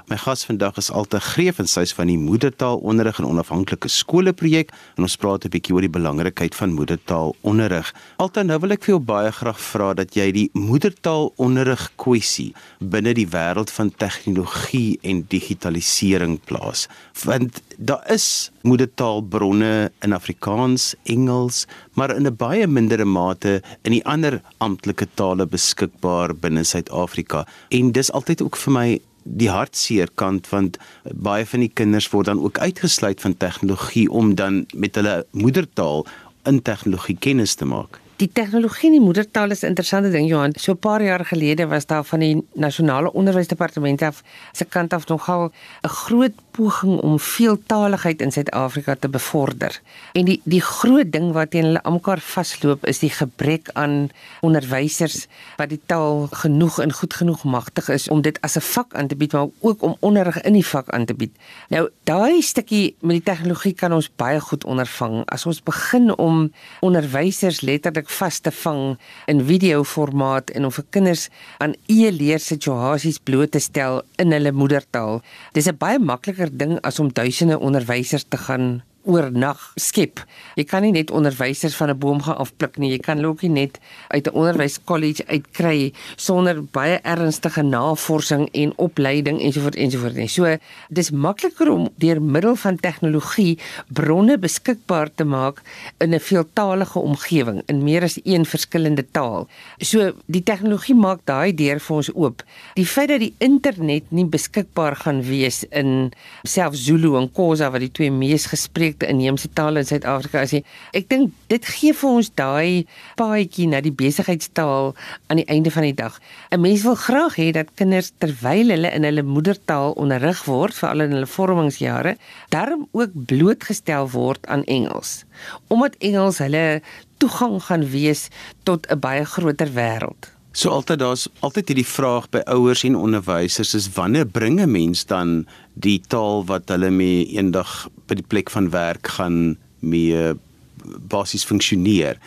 My 0.09 0.17
gas 0.17 0.47
vandag 0.49 0.79
is 0.81 0.89
Alte 0.89 1.21
Greef 1.21 1.61
en 1.61 1.69
sy 1.69 1.85
is 1.85 1.93
van 1.93 2.09
die 2.09 2.17
moedertaalonderrig 2.17 3.21
en 3.21 3.29
onafhanklike 3.29 3.93
skole 3.93 4.33
projek 4.33 4.73
en 4.97 5.05
ons 5.05 5.17
praat 5.21 5.45
'n 5.45 5.53
bietjie 5.53 5.77
oor 5.77 5.85
die 5.85 5.93
belangrikheid 5.93 6.57
van 6.57 6.73
moedertaalonderrig. 6.73 7.93
Alte, 8.17 8.43
nou 8.43 8.57
wil 8.65 8.71
ek 8.71 8.83
vir 8.83 8.97
jou 8.97 8.99
baie 8.99 9.31
graag 9.31 9.61
vra 9.61 9.93
dat 9.93 10.15
jy 10.15 10.31
die 10.31 10.49
moedertaalonderrig 10.53 11.91
kwessie 11.97 12.55
binne 12.81 13.13
die 13.13 13.29
wêreld 13.29 13.69
van 13.69 13.93
tegnologie 13.93 14.97
en 15.19 15.25
digitalisering 15.31 16.37
plaas 16.49 16.87
want 17.25 17.59
daar 17.77 18.03
is 18.11 18.51
moedertaalbronne 18.67 19.91
in 20.03 20.13
Afrikaans, 20.13 20.93
Engels, 21.03 21.65
maar 21.93 22.15
in 22.15 22.27
'n 22.27 22.35
baie 22.35 22.67
mindere 22.67 23.05
mate 23.05 23.61
in 23.83 23.91
die 23.91 24.05
ander 24.05 24.41
amptelike 24.57 25.07
tale 25.13 25.45
beskikbaar 25.45 26.35
binne 26.35 26.63
Suid-Afrika 26.63 27.45
en 27.69 27.91
dis 27.91 28.11
altyd 28.11 28.41
ook 28.41 28.57
vir 28.57 28.73
my 28.73 28.99
die 29.23 29.49
hartseer 29.49 30.09
kant 30.15 30.49
want 30.49 30.77
baie 31.13 31.45
van 31.45 31.59
die 31.59 31.73
kinders 31.73 32.09
word 32.13 32.25
dan 32.25 32.41
ook 32.41 32.57
uitgesluit 32.57 33.21
van 33.21 33.37
tegnologie 33.37 34.09
om 34.11 34.35
dan 34.35 34.65
met 34.73 34.95
hulle 34.95 35.25
moedertaal 35.31 36.05
in 36.45 36.61
tegnologie 36.61 37.17
kennis 37.19 37.55
te 37.55 37.65
maak. 37.65 37.99
Die 38.19 38.27
tegnologie 38.35 38.89
in 38.89 38.97
die 38.97 38.99
moedertaal 38.99 39.53
is 39.55 39.61
'n 39.63 39.71
interessante 39.71 40.09
ding 40.11 40.27
Johan. 40.27 40.51
So 40.55 40.71
'n 40.71 40.77
paar 40.77 41.03
jaar 41.03 41.25
gelede 41.25 41.67
was 41.67 41.85
daar 41.85 42.03
van 42.03 42.19
die 42.19 42.47
nasionale 42.53 43.13
onderwysdepartement 43.13 44.01
af 44.01 44.23
se 44.51 44.65
kant 44.65 44.93
af 44.93 45.07
nogal 45.07 45.51
'n 45.81 45.87
groot 45.87 46.33
poging 46.51 46.99
om 47.01 47.19
veeltaligheid 47.19 48.21
in 48.21 48.31
Suid-Afrika 48.31 48.95
te 48.99 49.09
bevorder. 49.09 49.79
En 50.13 50.25
die 50.25 50.41
die 50.43 50.61
groot 50.61 51.11
ding 51.11 51.31
wat 51.31 51.51
teen 51.51 51.63
hulle 51.63 51.83
almekaar 51.83 52.19
vasloop 52.19 52.85
is 52.85 52.99
die 52.99 53.09
gebrek 53.09 53.69
aan 53.73 54.09
onderwysers 54.41 55.27
wat 55.57 55.69
die 55.69 55.81
taal 55.85 56.27
genoeg 56.31 56.79
en 56.79 56.93
goed 56.93 57.13
genoeg 57.13 57.43
magtig 57.43 57.89
is 57.89 58.09
om 58.09 58.21
dit 58.21 58.41
as 58.41 58.55
'n 58.55 58.61
vak 58.61 58.93
aan 58.93 59.07
te 59.07 59.15
bied 59.15 59.31
maar 59.31 59.47
ook 59.59 59.81
om 59.81 59.95
onderrig 59.99 60.41
in 60.41 60.53
die 60.53 60.65
vak 60.65 60.89
aan 60.89 61.05
te 61.05 61.13
bied. 61.13 61.31
Nou 61.69 61.89
daai 62.03 62.41
stukkie 62.41 62.95
met 62.99 63.23
die 63.23 63.33
tegnologie 63.33 63.73
kan 63.73 63.93
ons 63.93 64.11
baie 64.15 64.39
goed 64.39 64.65
ondervang 64.65 65.25
as 65.25 65.45
ons 65.45 65.63
begin 65.63 66.17
om 66.17 66.51
onderwysers 66.79 67.61
letterlik 67.61 68.08
vas 68.17 68.39
te 68.39 68.51
vang 68.51 68.97
in 69.31 69.43
videoformaat 69.45 70.49
en 70.57 70.65
om 70.65 70.73
vir 70.73 70.85
kinders 70.89 71.27
aan 71.63 71.75
e-leer 71.87 72.41
situasies 72.43 73.21
bloot 73.23 73.53
te 73.55 73.61
stel 73.63 74.01
in 74.17 74.33
hulle 74.35 74.51
moedertaal. 74.51 75.21
Dis 75.53 75.67
'n 75.67 75.77
baie 75.77 75.99
makliker 75.99 76.49
ding 76.51 76.79
as 76.81 76.99
om 76.99 77.13
duisende 77.13 77.59
onderwysers 77.59 78.25
te 78.29 78.37
gaan 78.37 78.81
oornag 79.09 79.59
skep. 79.79 80.21
Jy 80.59 80.65
kan 80.69 80.85
nie 80.85 80.93
net 80.93 81.11
onderwysers 81.11 81.75
van 81.75 81.89
'n 81.89 81.99
boom 81.99 82.21
gaan 82.21 82.37
afpluk 82.37 82.77
nie. 82.77 82.91
Jy 82.91 82.99
kan 82.99 83.17
hulle 83.17 83.29
ook 83.33 83.41
nie 83.41 83.65
net 83.65 83.79
uit 84.07 84.27
'n 84.27 84.33
onderwyskollege 84.33 85.25
uitkry 85.27 85.93
sonder 86.15 86.63
baie 86.63 86.99
ernstige 87.03 87.63
navorsing 87.63 88.49
en 88.53 88.73
opleiding 88.77 89.41
ensovoorts 89.41 89.77
ensovoorts 89.77 90.15
nie. 90.15 90.27
So 90.27 90.57
dis 90.89 91.11
makliker 91.11 91.71
om 91.71 91.89
deur 91.97 92.21
middel 92.21 92.55
van 92.55 92.77
tegnologie 92.77 93.57
bronne 93.87 94.37
beskikbaar 94.37 95.09
te 95.15 95.23
maak 95.23 95.61
in 95.97 96.13
'n 96.13 96.19
veeltaalige 96.19 96.99
omgewing 96.99 97.61
in 97.65 97.83
meer 97.83 98.03
as 98.03 98.19
een 98.23 98.45
verskillende 98.45 99.05
taal. 99.11 99.47
So 99.77 100.13
die 100.25 100.43
tegnologie 100.43 100.95
maak 100.95 101.19
daai 101.25 101.55
deur 101.55 101.79
vir 101.79 101.95
ons 101.95 102.13
oop. 102.13 102.43
Die 102.75 102.85
feit 102.85 103.09
dat 103.09 103.19
die 103.19 103.33
internet 103.37 104.11
nie 104.11 104.25
beskikbaar 104.25 104.95
gaan 104.95 105.21
wees 105.21 105.63
in 105.69 106.11
selfs 106.43 106.85
Zulu 106.85 107.17
en 107.17 107.29
Xhosa 107.31 107.69
wat 107.71 107.83
die 107.83 107.91
twee 107.91 108.11
mees 108.11 108.45
gespreek 108.45 108.98
inheemse 109.07 109.49
tale 109.53 109.79
in 109.79 109.85
Suid-Afrika 109.85 110.41
is 110.41 110.51
nie. 110.51 110.63
Ek 110.93 111.09
dink 111.09 111.33
dit 111.47 111.65
gee 111.65 111.93
vir 111.93 112.09
ons 112.09 112.29
daai 112.35 112.85
paadjie 113.15 113.67
na 113.67 113.81
die 113.81 113.93
besigheidstaal 113.95 114.95
aan 115.27 115.41
die 115.41 115.47
einde 115.47 115.71
van 115.71 115.83
die 115.83 115.93
dag. 115.93 116.19
'n 116.51 116.61
Mens 116.61 116.83
wil 116.83 116.95
graag 116.95 117.35
hê 117.35 117.51
dat 117.51 117.73
kinders 117.75 118.11
terwyl 118.17 118.69
hulle 118.69 118.91
in 118.91 119.03
hulle 119.03 119.23
moedertaal 119.23 119.91
onderrig 119.91 120.43
word, 120.45 120.73
veral 120.73 121.01
in 121.01 121.11
hulle 121.11 121.27
vormingsjare, 121.27 122.17
daarom 122.49 122.87
ook 122.91 123.11
blootgestel 123.13 124.09
word 124.09 124.47
aan 124.47 124.63
Engels, 124.63 125.23
omdat 125.67 125.95
Engels 125.99 126.37
hulle 126.37 126.81
toegang 127.17 127.61
gaan 127.63 127.85
wees 127.89 128.27
tot 128.63 128.87
'n 128.89 128.99
baie 128.99 129.25
groter 129.25 129.69
wêreld. 129.73 130.39
So 130.51 130.69
altyd 130.69 130.99
daar's 130.99 131.27
altyd 131.39 131.69
hierdie 131.71 131.87
vraag 131.87 132.25
by 132.33 132.41
ouers 132.49 132.81
en 132.83 132.97
onderwysers 132.97 133.75
is 133.77 133.89
wanneer 133.93 134.25
bring 134.25 134.59
'n 134.59 134.71
mens 134.71 135.05
dan 135.05 135.45
die 135.83 135.99
taal 136.11 136.43
wat 136.49 136.69
hulle 136.73 136.91
mee 136.91 137.25
eendag 137.35 137.87
by 138.09 138.19
die 138.19 138.27
plek 138.27 138.51
van 138.51 138.69
werk 138.73 139.13
gaan 139.15 139.57
mee 139.79 140.33
basies 141.11 141.45
funksioneer. 141.47 142.19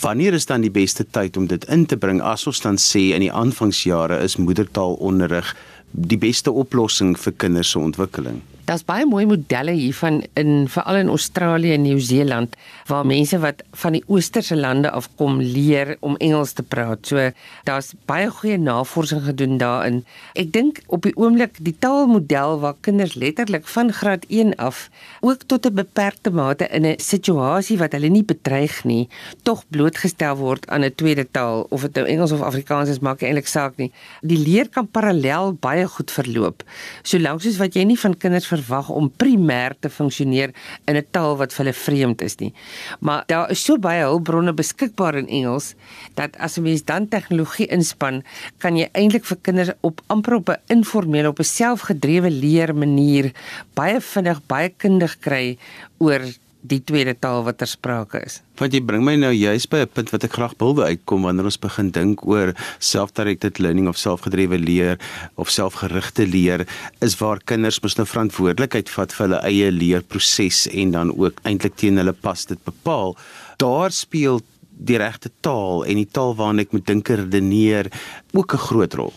Wanneer 0.00 0.36
is 0.38 0.46
dan 0.46 0.62
die 0.62 0.72
beste 0.72 1.06
tyd 1.10 1.36
om 1.36 1.48
dit 1.50 1.64
in 1.72 1.86
te 1.90 1.98
bring 1.98 2.22
as 2.22 2.46
ons 2.46 2.62
dan 2.62 2.78
sê 2.78 3.10
in 3.16 3.24
die 3.24 3.32
aanvangsjare 3.32 4.20
is 4.22 4.38
moedertaalonderrig 4.38 5.54
die 5.94 6.18
beste 6.18 6.52
oplossing 6.54 7.14
vir 7.18 7.34
kinders 7.38 7.74
se 7.74 7.82
ontwikkeling? 7.82 8.42
Daar's 8.64 8.84
baie 8.88 9.04
mooi 9.04 9.26
modelle 9.28 9.74
hiervan 9.76 10.22
in 10.40 10.64
veral 10.72 10.96
in 11.02 11.08
Australië 11.12 11.74
en 11.74 11.82
Nieu-Seeland 11.84 12.54
waar 12.88 13.04
mense 13.06 13.36
wat 13.42 13.60
van 13.76 13.92
die 13.92 14.02
oosterse 14.08 14.56
lande 14.56 14.88
afkom 14.90 15.36
leer 15.40 15.96
om 16.00 16.16
Engels 16.16 16.54
te 16.56 16.62
praat. 16.64 17.04
So 17.04 17.26
daar's 17.68 17.90
baie 18.08 18.30
goeie 18.32 18.56
navorsing 18.56 19.20
gedoen 19.26 19.58
daarin. 19.60 19.98
Ek 20.32 20.48
dink 20.52 20.80
op 20.86 21.04
die 21.04 21.12
oomblik 21.20 21.58
die 21.60 21.74
taalmodel 21.78 22.56
waar 22.62 22.78
kinders 22.80 23.18
letterlik 23.20 23.68
van 23.68 23.92
graad 23.92 24.24
1 24.32 24.56
af 24.56 24.88
ook 25.20 25.44
tot 25.44 25.66
'n 25.66 25.74
beperkte 25.74 26.30
mate 26.30 26.68
in 26.68 26.86
'n 26.86 26.98
situasie 26.98 27.78
wat 27.78 27.92
hulle 27.92 28.08
nie 28.08 28.24
bedreig 28.24 28.84
nie, 28.84 29.08
tog 29.42 29.64
blootgestel 29.68 30.36
word 30.36 30.68
aan 30.68 30.84
'n 30.84 30.94
tweede 30.94 31.26
taal 31.30 31.66
of 31.68 31.80
dit 31.82 31.94
nou 31.94 32.06
Engels 32.06 32.32
of 32.32 32.40
Afrikaans 32.40 32.88
is 32.88 32.98
maak 32.98 33.20
eintlik 33.22 33.46
saak 33.46 33.76
nie. 33.76 33.92
Die 34.22 34.38
leer 34.38 34.68
kan 34.68 34.88
parallel 34.88 35.52
baie 35.52 35.86
goed 35.86 36.10
verloop. 36.10 36.64
Solank 37.02 37.42
soos 37.42 37.56
wat 37.56 37.74
jy 37.74 37.82
nie 37.84 37.98
van 37.98 38.16
kinders 38.16 38.52
verwag 38.54 38.90
om 38.90 39.10
primêr 39.10 39.74
te 39.80 39.90
funksioneer 39.90 40.54
in 40.86 40.96
'n 40.96 41.06
taal 41.10 41.36
wat 41.36 41.52
vir 41.52 41.64
hulle 41.64 41.76
vreemd 41.76 42.22
is 42.22 42.36
nie. 42.40 42.52
Maar 43.00 43.24
daar 43.26 43.50
is 43.50 43.64
so 43.64 43.78
baie 43.78 44.02
hulpbronne 44.02 44.52
beskikbaar 44.52 45.14
in 45.14 45.28
Engels 45.28 45.74
dat 46.14 46.36
as 46.38 46.56
'n 46.58 46.62
mens 46.62 46.84
dan 46.84 47.08
tegnologie 47.08 47.66
inspann, 47.66 48.22
kan 48.58 48.76
jy 48.76 48.88
eintlik 48.92 49.24
vir 49.24 49.38
kinders 49.42 49.70
op 49.80 50.00
amper 50.06 50.34
op 50.34 50.48
'n 50.48 50.60
informele 50.66 51.28
op 51.28 51.38
'n 51.38 51.44
selfgedrewe 51.44 52.30
leer 52.30 52.74
manier 52.74 53.32
baie 53.74 54.00
vinnig 54.00 54.40
baie 54.46 54.68
kundig 54.68 55.18
kry 55.18 55.58
oor 55.98 56.20
die 56.64 56.80
tweede 56.80 57.12
taal 57.20 57.42
wat 57.44 57.58
ter 57.60 57.68
sprake 57.68 58.22
is. 58.24 58.38
Want 58.56 58.72
jy 58.72 58.80
bring 58.86 59.04
my 59.04 59.14
nou 59.20 59.32
juist 59.34 59.68
by 59.70 59.84
'n 59.84 59.92
punt 59.92 60.10
wat 60.10 60.24
ek 60.24 60.32
graag 60.32 60.54
wil 60.58 60.80
uitkom 60.80 61.22
wanneer 61.22 61.44
ons 61.44 61.60
begin 61.60 61.90
dink 61.90 62.24
oor 62.26 62.54
self-directed 62.78 63.58
learning 63.58 63.88
of 63.88 63.96
selfgedrewe 63.96 64.58
leer 64.58 64.98
of 65.36 65.50
selfgerigte 65.50 66.26
leer 66.26 66.66
is 67.00 67.18
waar 67.20 67.38
kinders 67.44 67.82
mos 67.82 67.96
nou 67.96 68.06
verantwoordelikheid 68.06 68.88
vat 68.88 69.12
vir 69.12 69.26
hulle 69.26 69.42
eie 69.44 69.70
leerproses 69.70 70.66
en 70.72 70.90
dan 70.90 71.12
ook 71.12 71.40
eintlik 71.44 71.76
teen 71.76 71.96
hulle 71.96 72.12
pas 72.12 72.46
dit 72.46 72.64
bepaal. 72.64 73.16
Daar 73.58 73.90
speel 73.92 74.40
die 74.70 74.98
regte 74.98 75.30
taal 75.40 75.84
en 75.84 75.96
die 75.96 76.08
taal 76.10 76.34
waarna 76.34 76.62
ek 76.62 76.72
moet 76.72 76.86
dink 76.86 77.08
en 77.08 77.24
redeneer 77.24 77.92
ook 78.32 78.54
'n 78.54 78.66
groot 78.68 78.94
rol. 78.94 79.12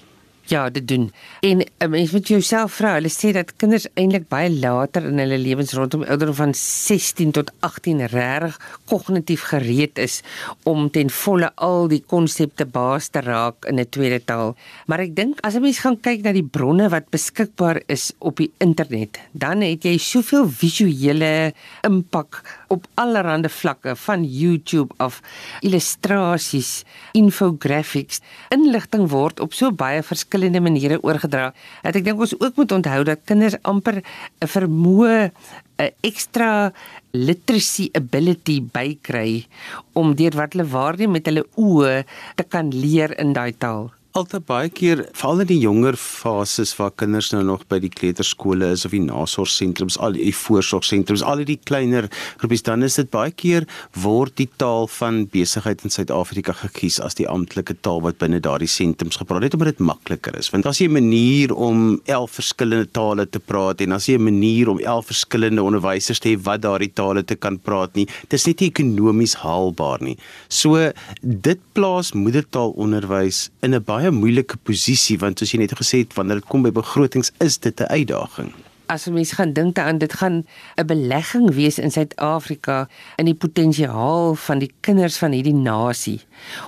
Ja, 0.47 0.69
dit 0.69 0.87
doen. 0.87 1.11
En 1.39 1.57
'n 1.57 1.65
eh, 1.77 1.89
mens 1.89 2.11
moet 2.11 2.27
jouself 2.27 2.73
vra, 2.73 2.93
hulle 2.93 3.09
sê 3.09 3.31
dat 3.31 3.55
kinders 3.55 3.87
eintlik 3.93 4.27
baie 4.27 4.49
later 4.49 5.05
in 5.05 5.17
hulle 5.19 5.37
lewens 5.37 5.73
rondom 5.73 6.03
ouderdom 6.03 6.35
van 6.35 6.53
16 6.53 7.31
tot 7.31 7.51
18 7.59 8.05
regtig 8.05 8.59
kognitief 8.85 9.41
gereed 9.41 9.97
is 9.97 10.21
om 10.63 10.89
ten 10.91 11.09
volle 11.09 11.51
al 11.55 11.87
die 11.87 12.03
konsepte 12.07 12.65
baas 12.65 13.07
te 13.07 13.19
raak 13.19 13.65
in 13.65 13.79
'n 13.79 13.89
tweede 13.89 14.23
taal. 14.23 14.55
Maar 14.85 14.99
ek 14.99 15.15
dink 15.15 15.39
as 15.41 15.55
'n 15.55 15.61
mens 15.61 15.79
gaan 15.79 15.99
kyk 15.99 16.23
na 16.23 16.31
die 16.31 16.49
bronne 16.51 16.89
wat 16.89 17.09
beskikbaar 17.09 17.81
is 17.85 18.13
op 18.17 18.37
die 18.37 18.51
internet, 18.57 19.19
dan 19.31 19.61
het 19.61 19.83
jy 19.83 19.97
soveel 19.97 20.49
visuele 20.49 21.53
impak 21.81 22.43
op 22.73 22.87
allerlei 22.95 23.49
vlakke 23.49 23.95
van 23.95 24.23
YouTube 24.23 24.93
af 24.97 25.21
illustrasies, 25.61 26.83
infographics, 27.13 28.21
inligting 28.53 29.07
word 29.09 29.39
op 29.39 29.53
so 29.53 29.71
baie 29.71 30.03
verskillende 30.03 30.61
maniere 30.61 30.99
oorgedra. 31.03 31.53
Dat 31.83 31.95
ek 31.95 32.07
dink 32.07 32.19
ons 32.19 32.35
ook 32.39 32.55
moet 32.55 32.71
onthou 32.71 33.03
dat 33.03 33.25
kinders 33.25 33.57
amper 33.63 34.01
'n 34.01 34.47
vermoë 34.47 35.31
'n 35.77 35.91
ekstra 36.01 36.71
literacy 37.13 37.89
ability 37.93 38.61
bykry 38.61 39.45
om 39.93 40.15
deur 40.15 40.35
wat 40.35 40.53
hulle 40.53 40.67
waarneem 40.69 41.11
met 41.11 41.25
hulle 41.25 41.45
oë 41.55 42.03
te 42.35 42.43
kan 42.43 42.71
leer 42.73 43.13
in 43.19 43.33
daai 43.33 43.53
taal 43.57 43.96
altyd 44.17 44.45
baie 44.49 44.69
keer 44.73 45.03
veral 45.13 45.43
in 45.43 45.49
die 45.51 45.59
jonger 45.61 45.95
fases 45.99 46.71
waar 46.79 46.93
kinders 46.97 47.29
nou 47.33 47.43
nog 47.45 47.65
by 47.69 47.77
die 47.83 47.91
kleuterskole 47.93 48.71
is 48.73 48.85
of 48.87 48.93
die 48.95 49.01
nasorgsentrums, 49.03 49.97
al 50.01 50.15
die 50.17 50.31
voorsorgsentrums, 50.33 51.21
al 51.21 51.43
die 51.45 51.59
kleiner 51.69 52.07
groepies 52.41 52.65
dan 52.65 52.85
is 52.87 52.97
dit 52.97 53.11
baie 53.13 53.33
keer 53.37 53.67
word 54.01 54.33
die 54.41 54.47
taal 54.57 54.89
van 54.89 55.25
besigheid 55.33 55.83
in 55.85 55.93
Suid-Afrika 55.93 56.55
gekies 56.63 56.97
as 57.03 57.17
die 57.19 57.27
amptelike 57.29 57.75
taal 57.85 58.01
wat 58.05 58.17
binne 58.21 58.39
daardie 58.41 58.69
sentrums 58.71 59.19
gepraat 59.21 59.45
word 59.45 59.57
omdat 59.59 59.75
dit 59.75 59.85
makliker 59.85 60.39
is. 60.39 60.49
Want 60.53 60.65
as 60.65 60.81
jy 60.81 60.87
'n 60.87 60.97
manier 60.97 61.53
om 61.53 62.01
11 62.05 62.31
verskillende 62.41 62.89
tale 62.91 63.25
te 63.29 63.39
praat 63.39 63.81
en 63.81 63.91
as 63.91 64.07
jy 64.07 64.17
'n 64.17 64.23
manier 64.23 64.69
om 64.69 64.79
11 64.79 65.05
verskillende 65.13 65.61
onderwysers 65.61 66.19
te 66.19 66.29
hê 66.29 66.41
wat 66.41 66.61
daardie 66.61 66.93
tale 66.93 67.23
te 67.23 67.35
kan 67.35 67.59
praat 67.59 67.93
nie, 67.95 68.07
dis 68.29 68.47
net 68.47 68.59
nie 68.61 68.69
ekonomies 68.69 69.35
haalbaar 69.35 70.01
nie. 70.01 70.17
So 70.49 70.91
dit 71.21 71.59
plaas 71.73 72.13
moedertaalonderwys 72.13 73.49
in 73.61 73.75
'n 73.75 73.83
baie 73.83 74.06
baie 74.07 74.15
moeilike 74.15 74.57
posisie 74.63 75.17
want 75.19 75.41
soos 75.41 75.51
jy 75.51 75.59
net 75.59 75.75
gesê 75.75 76.03
het 76.05 76.15
wanneer 76.15 76.39
dit 76.39 76.49
kom 76.51 76.63
by 76.63 76.71
begrotings 76.71 77.33
is 77.43 77.59
dit 77.59 77.81
'n 77.81 77.91
uitdaging 77.91 78.53
as 78.87 79.07
mens 79.11 79.31
gaan 79.37 79.53
dink 79.53 79.75
daaraan 79.75 79.97
dit 79.97 80.13
gaan 80.13 80.45
'n 80.75 80.85
belegging 80.85 81.53
wees 81.53 81.79
in 81.79 81.91
Suid-Afrika 81.91 82.87
in 83.15 83.25
die 83.25 83.35
potensiaal 83.35 84.35
van 84.35 84.59
die 84.59 84.71
kinders 84.81 85.17
van 85.17 85.31
hierdie 85.31 85.53
nasie 85.53 86.21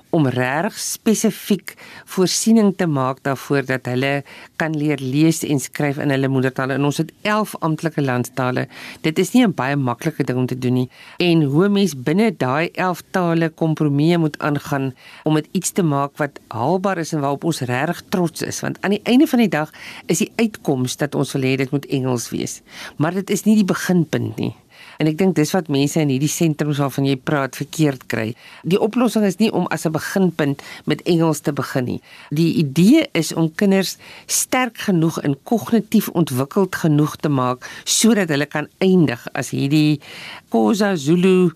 om 0.10 0.28
reg 0.28 0.78
spesifiek 0.78 1.76
voorsiening 2.06 2.74
te 2.78 2.88
maak 2.88 3.24
daarvoor 3.24 3.66
dat 3.66 3.86
hulle 3.86 4.24
kan 4.56 4.76
leer 4.78 4.98
lees 5.02 5.44
en 5.44 5.60
skryf 5.60 5.98
in 5.98 6.10
hulle 6.10 6.28
moedertaal 6.28 6.70
en 6.70 6.88
ons 6.90 6.98
het 6.98 7.12
11 7.22 7.56
amptelike 7.60 8.02
landstale. 8.02 8.68
Dit 9.02 9.20
is 9.20 9.34
nie 9.34 9.46
'n 9.46 9.54
baie 9.54 9.76
maklike 9.76 10.24
ding 10.24 10.38
om 10.38 10.46
te 10.46 10.58
doen 10.58 10.74
nie. 10.74 10.90
En 11.18 11.44
hoe 11.44 11.70
mens 11.70 11.94
binne 11.94 12.32
daai 12.38 12.70
11 12.74 13.02
tale 13.12 13.50
kompromieë 13.50 14.18
moet 14.18 14.40
aangaan 14.40 14.94
om 15.24 15.34
dit 15.36 15.48
iets 15.52 15.72
te 15.72 15.84
maak 15.84 16.18
wat 16.18 16.40
haalbaar 16.48 16.98
is 16.98 17.14
en 17.14 17.20
waarop 17.20 17.44
ons 17.44 17.62
reg 17.62 18.02
trots 18.10 18.42
is. 18.42 18.60
Want 18.60 18.82
aan 18.82 18.90
die 18.90 19.04
einde 19.04 19.28
van 19.28 19.40
die 19.40 19.50
dag 19.50 19.72
is 20.06 20.18
die 20.18 20.32
uitkoms 20.36 20.98
dat 20.98 21.16
ons 21.16 21.32
wil 21.34 21.42
hê 21.42 21.56
dit 21.56 21.72
moet 21.72 21.86
Engels 21.86 22.09
Engels 22.10 22.30
wees. 22.34 22.62
Maar 22.98 23.14
dit 23.22 23.30
is 23.30 23.46
nie 23.46 23.60
die 23.60 23.68
beginpunt 23.68 24.40
nie. 24.42 24.56
En 25.00 25.08
ek 25.08 25.18
dink 25.20 25.36
dis 25.38 25.52
wat 25.56 25.70
mense 25.72 26.00
in 26.02 26.10
hierdie 26.12 26.32
sentrums 26.32 26.80
waarvan 26.82 27.06
jy 27.08 27.16
praat 27.16 27.56
verkeerd 27.56 28.08
kry. 28.12 28.34
Die 28.68 28.80
oplossing 28.80 29.24
is 29.28 29.38
nie 29.40 29.52
om 29.52 29.68
as 29.72 29.86
'n 29.86 29.96
beginpunt 29.96 30.62
met 30.86 31.04
Engels 31.04 31.40
te 31.40 31.54
begin 31.54 31.86
nie. 31.86 32.02
Die 32.32 32.60
idee 32.60 33.08
is 33.14 33.32
om 33.32 33.54
kinders 33.56 33.98
sterk 34.28 34.78
genoeg 34.78 35.22
en 35.22 35.38
kognitief 35.44 36.10
ontwikkeld 36.10 36.76
genoeg 36.76 37.16
te 37.16 37.30
maak 37.30 37.64
sodat 37.86 38.30
hulle 38.30 38.46
kan 38.46 38.68
eindig 38.80 39.28
as 39.34 39.52
hierdie 39.52 40.02
Khoza 40.50 40.96
Zulu 40.96 41.52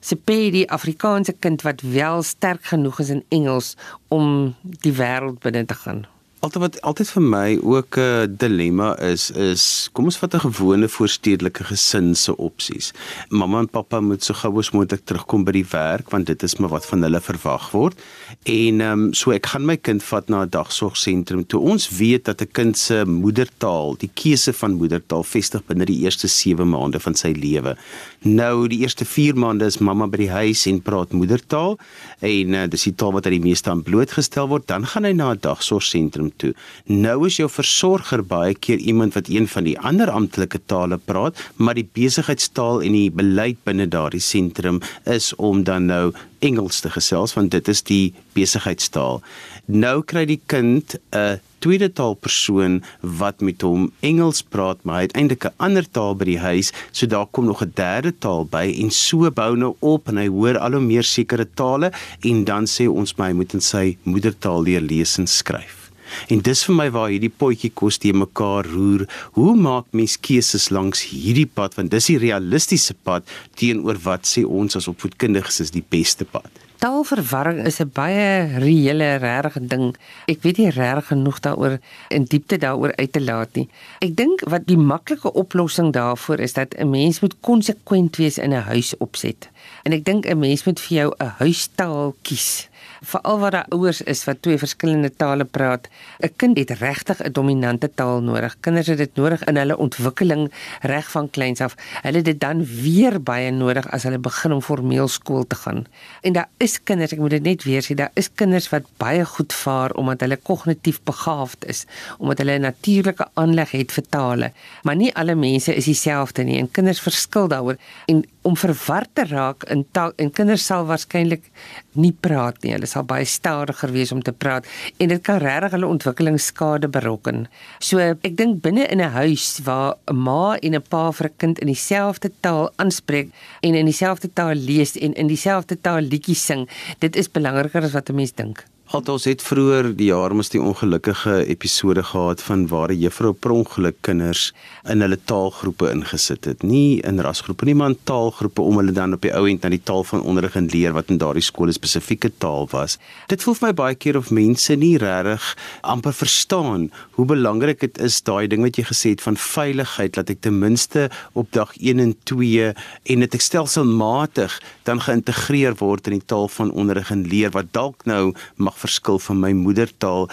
Sepedi 0.00 0.64
Afrikaanse 0.64 1.32
kind 1.32 1.62
wat 1.62 1.80
wel 1.80 2.22
sterk 2.22 2.64
genoeg 2.64 3.00
is 3.00 3.10
in 3.10 3.24
Engels 3.28 3.76
om 4.08 4.54
die 4.62 4.92
wêreld 4.92 5.40
binne 5.40 5.64
te 5.64 5.74
gaan. 5.74 6.06
Altyd 6.40 6.62
wat 6.62 6.76
altyd 6.88 7.10
vir 7.12 7.22
my 7.22 7.48
ook 7.60 7.96
'n 7.96 8.00
uh, 8.00 8.24
dilemma 8.42 8.96
is 8.98 9.30
is 9.30 9.88
kom 9.92 10.04
ons 10.04 10.16
vat 10.16 10.34
'n 10.34 10.40
gewone 10.48 10.88
voorstedelike 10.88 11.64
gesin 11.64 12.14
se 12.14 12.36
opsies. 12.36 12.92
Mamma 13.28 13.58
en 13.58 13.68
pappa 13.68 14.00
moet 14.00 14.24
so 14.24 14.34
gou 14.34 14.58
as 14.58 14.70
moontlik 14.70 15.04
terugkom 15.04 15.44
by 15.44 15.52
die 15.52 15.66
werk 15.70 16.10
want 16.10 16.26
dit 16.26 16.42
is 16.42 16.56
maar 16.56 16.70
wat 16.70 16.86
van 16.86 17.02
hulle 17.02 17.20
verwag 17.20 17.70
word. 17.70 17.94
En 18.44 18.80
ehm 18.80 18.92
um, 18.92 19.12
so 19.12 19.30
ek 19.30 19.46
gaan 19.46 19.66
my 19.66 19.76
kind 19.76 20.02
vat 20.02 20.28
na 20.28 20.42
'n 20.44 20.48
dagsorgsentrum 20.48 21.46
toe 21.46 21.60
ons 21.60 21.90
weet 21.90 22.24
dat 22.24 22.40
'n 22.40 22.48
kind 22.52 22.78
se 22.78 23.04
moedertaal, 23.04 23.96
die 23.98 24.10
keuse 24.14 24.52
van 24.52 24.72
moedertaal 24.72 25.22
vestig 25.22 25.66
binne 25.66 25.84
die 25.84 26.00
eerste 26.04 26.28
7 26.28 26.68
maande 26.68 27.00
van 27.00 27.14
sy 27.14 27.32
lewe. 27.36 27.76
Nou 28.20 28.68
die 28.68 28.78
eerste 28.78 29.04
4 29.04 29.34
maande 29.36 29.64
is 29.66 29.78
mamma 29.78 30.06
by 30.06 30.16
die 30.16 30.30
huis 30.30 30.66
en 30.66 30.80
praat 30.80 31.12
moedertaal 31.12 31.78
en 32.20 32.54
uh, 32.54 32.66
dis 32.66 32.82
die 32.82 32.94
taal 32.94 33.12
wat 33.12 33.24
hy 33.24 33.30
die 33.30 33.48
meeste 33.48 33.70
aan 33.70 33.82
blootgestel 33.82 34.48
word, 34.48 34.66
dan 34.66 34.86
gaan 34.86 35.04
hy 35.04 35.12
na 35.12 35.32
'n 35.32 35.38
dagsorgsentrum 35.40 36.29
toe. 36.36 36.54
Nou 36.86 37.26
is 37.26 37.36
jou 37.36 37.48
versorger 37.50 38.22
baie 38.24 38.54
keer 38.54 38.78
iemand 38.78 39.14
wat 39.14 39.28
een 39.28 39.48
van 39.48 39.64
die 39.64 39.78
ander 39.78 40.10
amptelike 40.10 40.60
tale 40.66 40.98
praat, 40.98 41.38
maar 41.56 41.74
die 41.74 41.88
besigheidstaal 41.92 42.82
en 42.82 42.92
die 42.92 43.10
beleid 43.10 43.58
binne 43.64 43.88
daardie 43.88 44.20
sentrum 44.20 44.80
is 45.04 45.34
om 45.36 45.64
dan 45.64 45.86
nou 45.86 46.12
Engels 46.40 46.80
te 46.80 46.90
gesels 46.90 47.34
want 47.36 47.52
dit 47.52 47.68
is 47.68 47.82
die 47.84 48.14
besigheidstaal. 48.36 49.20
Nou 49.70 50.00
kry 50.02 50.24
die 50.26 50.40
kind 50.46 50.96
'n 51.12 51.40
tweede 51.60 51.92
taalpersoon 51.92 52.82
wat 53.00 53.40
met 53.40 53.62
hom 53.62 53.90
Engels 54.00 54.42
praat, 54.42 54.82
maar 54.84 54.96
hy 54.96 55.02
het 55.02 55.16
eintlik 55.16 55.44
'n 55.44 55.54
ander 55.56 55.86
taal 55.90 56.16
by 56.16 56.24
die 56.24 56.38
huis, 56.38 56.72
so 56.92 57.06
daar 57.06 57.26
kom 57.26 57.44
nog 57.44 57.62
'n 57.62 57.72
derde 57.74 58.12
taal 58.18 58.44
by 58.44 58.66
en 58.82 58.90
so 58.90 59.30
bou 59.30 59.56
nou 59.56 59.74
op 59.78 60.08
en 60.08 60.16
hy 60.16 60.28
hoor 60.28 60.58
al 60.58 60.72
hoe 60.72 60.80
meer 60.80 61.04
sekere 61.04 61.46
tale 61.54 61.92
en 62.20 62.44
dan 62.44 62.64
sê 62.64 62.88
ons 62.88 63.16
my 63.16 63.32
moet 63.32 63.54
in 63.54 63.60
sy 63.60 63.96
moedertaal 64.02 64.62
leer 64.62 64.80
lees 64.80 65.18
en 65.18 65.26
skryf. 65.26 65.79
En 66.28 66.42
dis 66.46 66.64
vir 66.66 66.76
my 66.76 66.88
waar 66.94 67.10
hierdie 67.12 67.32
potjie 67.42 67.72
kos 67.74 68.00
te 68.02 68.12
mekaar 68.12 68.68
roer. 68.70 69.06
Hoe 69.38 69.54
maak 69.56 69.90
mens 69.96 70.16
keuses 70.20 70.70
langs 70.74 71.06
hierdie 71.10 71.48
pad 71.48 71.76
want 71.78 71.92
dis 71.94 72.10
die 72.12 72.20
realistiese 72.22 72.94
pad 72.94 73.28
teenoor 73.60 74.00
wat 74.06 74.28
sê 74.28 74.44
ons 74.46 74.76
as 74.76 74.88
opvoedkundiges 74.90 75.62
is 75.66 75.74
die 75.74 75.84
beste 75.84 76.24
pad. 76.28 76.50
Taalverwarring 76.80 77.66
is 77.68 77.78
'n 77.80 77.90
baie 77.92 78.58
reële 78.64 79.08
regte 79.20 79.60
ding. 79.72 79.96
Ek 80.32 80.40
weet 80.42 80.56
nie 80.56 80.70
reg 80.70 81.06
genoeg 81.06 81.40
daaroor 81.44 81.78
in 82.08 82.24
diepte 82.24 82.56
daaroor 82.56 82.96
uit 82.96 83.12
te 83.12 83.20
laat 83.20 83.52
nie. 83.54 83.68
Ek 83.98 84.16
dink 84.16 84.40
wat 84.48 84.64
die 84.66 84.80
maklike 84.80 85.32
oplossing 85.32 85.92
daarvoor 85.92 86.38
is 86.40 86.52
dat 86.52 86.74
'n 86.78 86.90
mens 86.90 87.20
moet 87.20 87.36
konsekwent 87.40 88.16
wees 88.16 88.38
in 88.38 88.52
'n 88.52 88.64
huis 88.72 88.96
opset. 88.96 89.48
En 89.82 89.92
ek 89.92 90.04
dink 90.04 90.24
'n 90.26 90.38
mens 90.38 90.64
moet 90.64 90.80
vir 90.80 90.96
jou 90.96 91.14
'n 91.18 91.32
huistaal 91.38 92.14
kies 92.22 92.70
veral 93.00 93.38
wat 93.40 93.52
daar 93.52 93.66
ouers 93.68 94.02
is 94.02 94.24
wat 94.24 94.42
twee 94.44 94.58
verskillende 94.58 95.10
tale 95.16 95.44
praat. 95.44 95.88
'n 96.20 96.32
Kind 96.36 96.58
het 96.58 96.70
regtig 96.70 97.22
'n 97.22 97.32
dominante 97.32 97.90
taal 97.94 98.20
nodig. 98.20 98.56
Kinders 98.60 98.86
het 98.86 98.98
dit 98.98 99.14
nodig 99.14 99.44
in 99.44 99.56
hulle 99.56 99.76
ontwikkeling 99.76 100.52
reg 100.80 101.10
van 101.10 101.30
kleins 101.30 101.60
af. 101.60 101.74
Hulle 102.02 102.16
het 102.16 102.24
dit 102.24 102.40
dan 102.40 102.64
weer 102.64 103.22
baie 103.22 103.50
nodig 103.50 103.90
as 103.90 104.02
hulle 104.02 104.18
begin 104.18 104.52
om 104.52 104.62
formeel 104.62 105.08
skool 105.08 105.46
te 105.46 105.54
gaan. 105.54 105.86
En 106.20 106.32
daar 106.32 106.48
is 106.56 106.69
kinders, 106.78 107.12
ek 107.12 107.18
moet 107.18 107.30
dit 107.30 107.42
net 107.42 107.64
weer 107.64 107.82
sê, 107.82 107.94
daar 107.98 108.12
is 108.14 108.28
kinders 108.28 108.68
wat 108.70 108.86
baie 109.02 109.24
goed 109.24 109.52
vaar 109.52 109.90
omdat 110.00 110.20
hulle 110.20 110.36
kognitief 110.36 111.00
begaafd 111.08 111.66
is, 111.66 111.86
omdat 112.18 112.38
hulle 112.38 112.58
'n 112.58 112.68
natuurlike 112.68 113.26
aanleg 113.34 113.70
het 113.70 113.92
vir 113.92 114.04
tale. 114.10 114.52
Maar 114.82 114.96
nie 114.96 115.14
alle 115.14 115.34
mense 115.34 115.74
is 115.74 115.84
dieselfde 115.84 116.44
nie 116.44 116.58
en 116.58 116.70
kinders 116.70 117.00
verskil 117.00 117.48
daaroor 117.48 117.76
en 118.06 118.24
om 118.42 118.56
verward 118.56 119.08
te 119.12 119.24
raak 119.28 119.64
in 119.68 119.84
taal 119.92 120.12
en 120.16 120.30
kinders 120.32 120.64
sal 120.64 120.86
waarskynlik 120.88 121.42
nie 121.92 122.12
praat 122.12 122.62
nie. 122.62 122.72
Hulle 122.72 122.88
sal 122.88 123.04
baie 123.04 123.26
stadiger 123.28 123.92
wees 123.92 124.12
om 124.12 124.22
te 124.22 124.32
praat 124.32 124.66
en 124.96 125.08
dit 125.08 125.22
kan 125.22 125.40
regtig 125.42 125.74
hulle 125.76 125.90
ontwikkelingsskade 125.90 126.88
berokken. 126.88 127.46
So 127.78 127.98
ek 127.98 128.36
dink 128.36 128.62
binne 128.62 128.86
in 128.88 129.00
'n 129.00 129.12
huis 129.12 129.60
waar 129.64 129.96
'n 130.08 130.16
ma 130.16 130.56
en 130.62 130.74
'n 130.74 130.82
pa 130.82 131.10
vir 131.12 131.26
'n 131.26 131.36
kind 131.36 131.58
in 131.58 131.66
dieselfde 131.66 132.30
taal 132.40 132.70
aanspreek 132.76 133.28
en 133.60 133.74
in 133.74 133.84
dieselfde 133.84 134.32
taal 134.32 134.54
lees 134.54 134.96
en 134.96 135.14
in 135.14 135.26
dieselfde 135.26 135.80
taal 135.80 136.00
liedjies 136.00 136.44
sing, 136.44 136.59
dit 136.98 137.16
is 137.16 137.30
belangriker 137.30 137.82
as 137.82 137.92
wat 137.92 138.08
'n 138.10 138.14
mens 138.14 138.32
dink. 138.32 138.64
Althans 138.90 139.22
het 139.28 139.38
vroeër 139.46 139.92
die 139.94 140.08
jaar 140.08 140.32
mos 140.34 140.48
die 140.50 140.58
ongelukkige 140.58 141.44
episode 141.52 142.02
gehad 142.02 142.40
van 142.42 142.64
waar 142.66 142.90
'n 142.90 142.98
juffrou 142.98 143.32
per 143.32 143.50
ongeluk 143.50 143.96
kinders 144.00 144.52
in 144.82 145.00
hulle 145.00 145.18
taalgroepe 145.24 145.90
ingesit 145.90 146.44
het. 146.44 146.62
Nie 146.62 147.00
in 147.02 147.20
rasgroepe 147.20 147.64
nie, 147.64 147.74
maar 147.74 147.88
in 147.88 147.98
taalgroepe 148.04 148.60
om 148.60 148.76
hulle 148.76 148.92
dan 148.92 149.12
op 149.12 149.22
die 149.22 149.32
ou 149.32 149.48
end 149.48 149.62
na 149.62 149.68
die 149.68 149.82
taal 149.82 150.04
van 150.04 150.22
onderrig 150.22 150.56
en 150.56 150.66
leer 150.66 150.92
wat 150.92 151.08
in 151.08 151.18
daardie 151.18 151.42
skool 151.42 151.68
'n 151.68 151.72
spesifieke 151.72 152.32
taal 152.38 152.66
was. 152.70 152.98
Dit 153.28 153.42
voel 153.42 153.54
vir 153.54 153.68
my 153.68 153.74
baie 153.74 153.94
keer 153.94 154.16
of 154.16 154.30
mense 154.30 154.74
nie 154.74 154.98
regtig 154.98 155.56
amper 155.80 156.12
verstaan 156.12 156.90
hoe 157.10 157.26
belangrik 157.26 157.80
dit 157.80 157.98
is 157.98 158.22
daai 158.22 158.48
ding 158.48 158.62
wat 158.62 158.76
jy 158.76 158.84
gesê 158.84 159.10
het 159.10 159.22
van 159.22 159.36
veiligheid 159.36 160.14
dat 160.14 160.30
ek 160.30 160.40
ten 160.40 160.58
minste 160.58 161.10
op 161.32 161.52
dag 161.52 161.76
1 161.78 161.98
en 161.98 162.16
2 162.24 162.74
en 163.04 163.20
dit 163.20 163.42
stelselmatig 163.42 164.62
dan 164.82 165.00
geïntegreer 165.00 165.74
word 165.78 166.06
in 166.06 166.12
die 166.18 166.26
taal 166.26 166.48
van 166.48 166.72
onderrig 166.72 167.10
en 167.10 167.26
leer 167.26 167.50
wat 167.50 167.72
dalk 167.72 168.04
nou 168.04 168.34
mag 168.56 168.79
verskil 168.80 169.18
van 169.18 169.40
my 169.40 169.52
moedertaal 169.56 170.28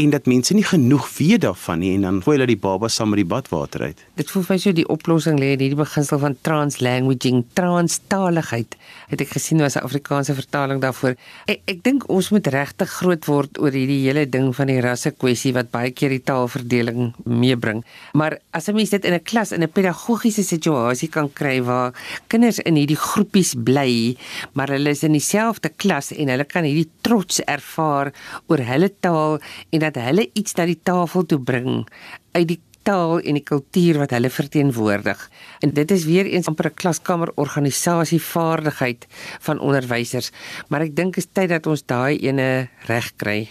en 0.00 0.10
dat 0.14 0.28
mense 0.30 0.54
nie 0.56 0.64
genoeg 0.64 1.08
weet 1.18 1.42
daarvan 1.44 1.82
nie 1.82 1.92
en 1.94 2.06
dan 2.06 2.20
gooi 2.24 2.36
hulle 2.36 2.48
die 2.48 2.58
baba 2.60 2.88
saam 2.88 3.12
met 3.12 3.20
die 3.20 3.28
badwater 3.28 3.82
uit. 3.90 3.98
Dit 4.16 4.30
voel 4.32 4.44
vir 4.46 4.54
my 4.54 4.60
so 4.62 4.72
die 4.76 4.86
oplossing 4.92 5.38
lê 5.40 5.52
in 5.54 5.64
hierdie 5.64 5.78
beginsel 5.78 6.20
van 6.22 6.36
translanguaging, 6.46 7.42
transtaligheid. 7.58 8.76
Het 9.10 9.24
ek 9.26 9.34
gesien 9.36 9.60
was 9.60 9.76
'n 9.76 9.84
Afrikaanse 9.84 10.34
vertaling 10.34 10.80
daarvoor. 10.80 11.16
Ek 11.46 11.60
ek 11.66 11.82
dink 11.82 12.08
ons 12.08 12.30
moet 12.30 12.46
regtig 12.46 12.90
groot 12.90 13.24
word 13.26 13.58
oor 13.60 13.72
hierdie 13.72 14.06
hele 14.06 14.26
ding 14.26 14.54
van 14.56 14.66
die 14.66 14.80
rasse 14.80 15.10
kwessie 15.10 15.52
wat 15.52 15.70
baie 15.70 15.90
keer 15.90 16.08
die 16.10 16.22
taalverdeling 16.22 17.14
meebring. 17.24 17.84
Maar 18.12 18.38
as 18.52 18.68
'n 18.68 18.74
mens 18.74 18.90
dit 18.90 19.04
in 19.04 19.14
'n 19.14 19.22
klas 19.22 19.52
in 19.52 19.62
'n 19.62 19.68
pedagogiese 19.68 20.42
situasie 20.42 21.08
kan 21.08 21.32
kry 21.32 21.62
waar 21.62 21.92
kinders 22.28 22.58
in 22.58 22.76
hierdie 22.76 22.96
groepies 22.96 23.54
bly, 23.54 24.16
maar 24.52 24.68
hulle 24.68 24.90
is 24.90 25.02
in 25.02 25.12
dieselfde 25.12 25.68
klas 25.76 26.12
en 26.12 26.28
hulle 26.28 26.44
kan 26.44 26.64
hierdie 26.64 26.90
trots 27.02 27.40
ervaar 27.40 28.12
oor 28.46 28.58
hulle 28.58 28.90
taal 29.00 29.40
en 29.70 29.80
hulle 29.96 30.30
iets 30.34 30.54
na 30.54 30.66
die 30.66 30.80
tafel 30.82 31.26
toe 31.26 31.40
bring 31.40 31.88
uit 32.32 32.48
die 32.48 32.60
taal 32.82 33.20
en 33.20 33.36
die 33.36 33.44
kultuur 33.44 33.98
wat 33.98 34.14
hulle 34.16 34.30
verteenwoordig. 34.32 35.20
En 35.60 35.74
dit 35.76 35.90
is 35.90 36.04
weer 36.08 36.26
eens 36.26 36.48
amper 36.48 36.70
'n 36.70 36.74
klaskamer 36.74 37.32
organisasie 37.34 38.22
vaardigheid 38.22 39.06
van 39.40 39.60
onderwysers, 39.60 40.30
maar 40.68 40.80
ek 40.80 40.96
dink 40.96 41.16
is 41.16 41.28
tyd 41.32 41.48
dat 41.48 41.66
ons 41.66 41.86
daai 41.86 42.18
ene 42.18 42.68
reg 42.86 43.12
kry 43.16 43.48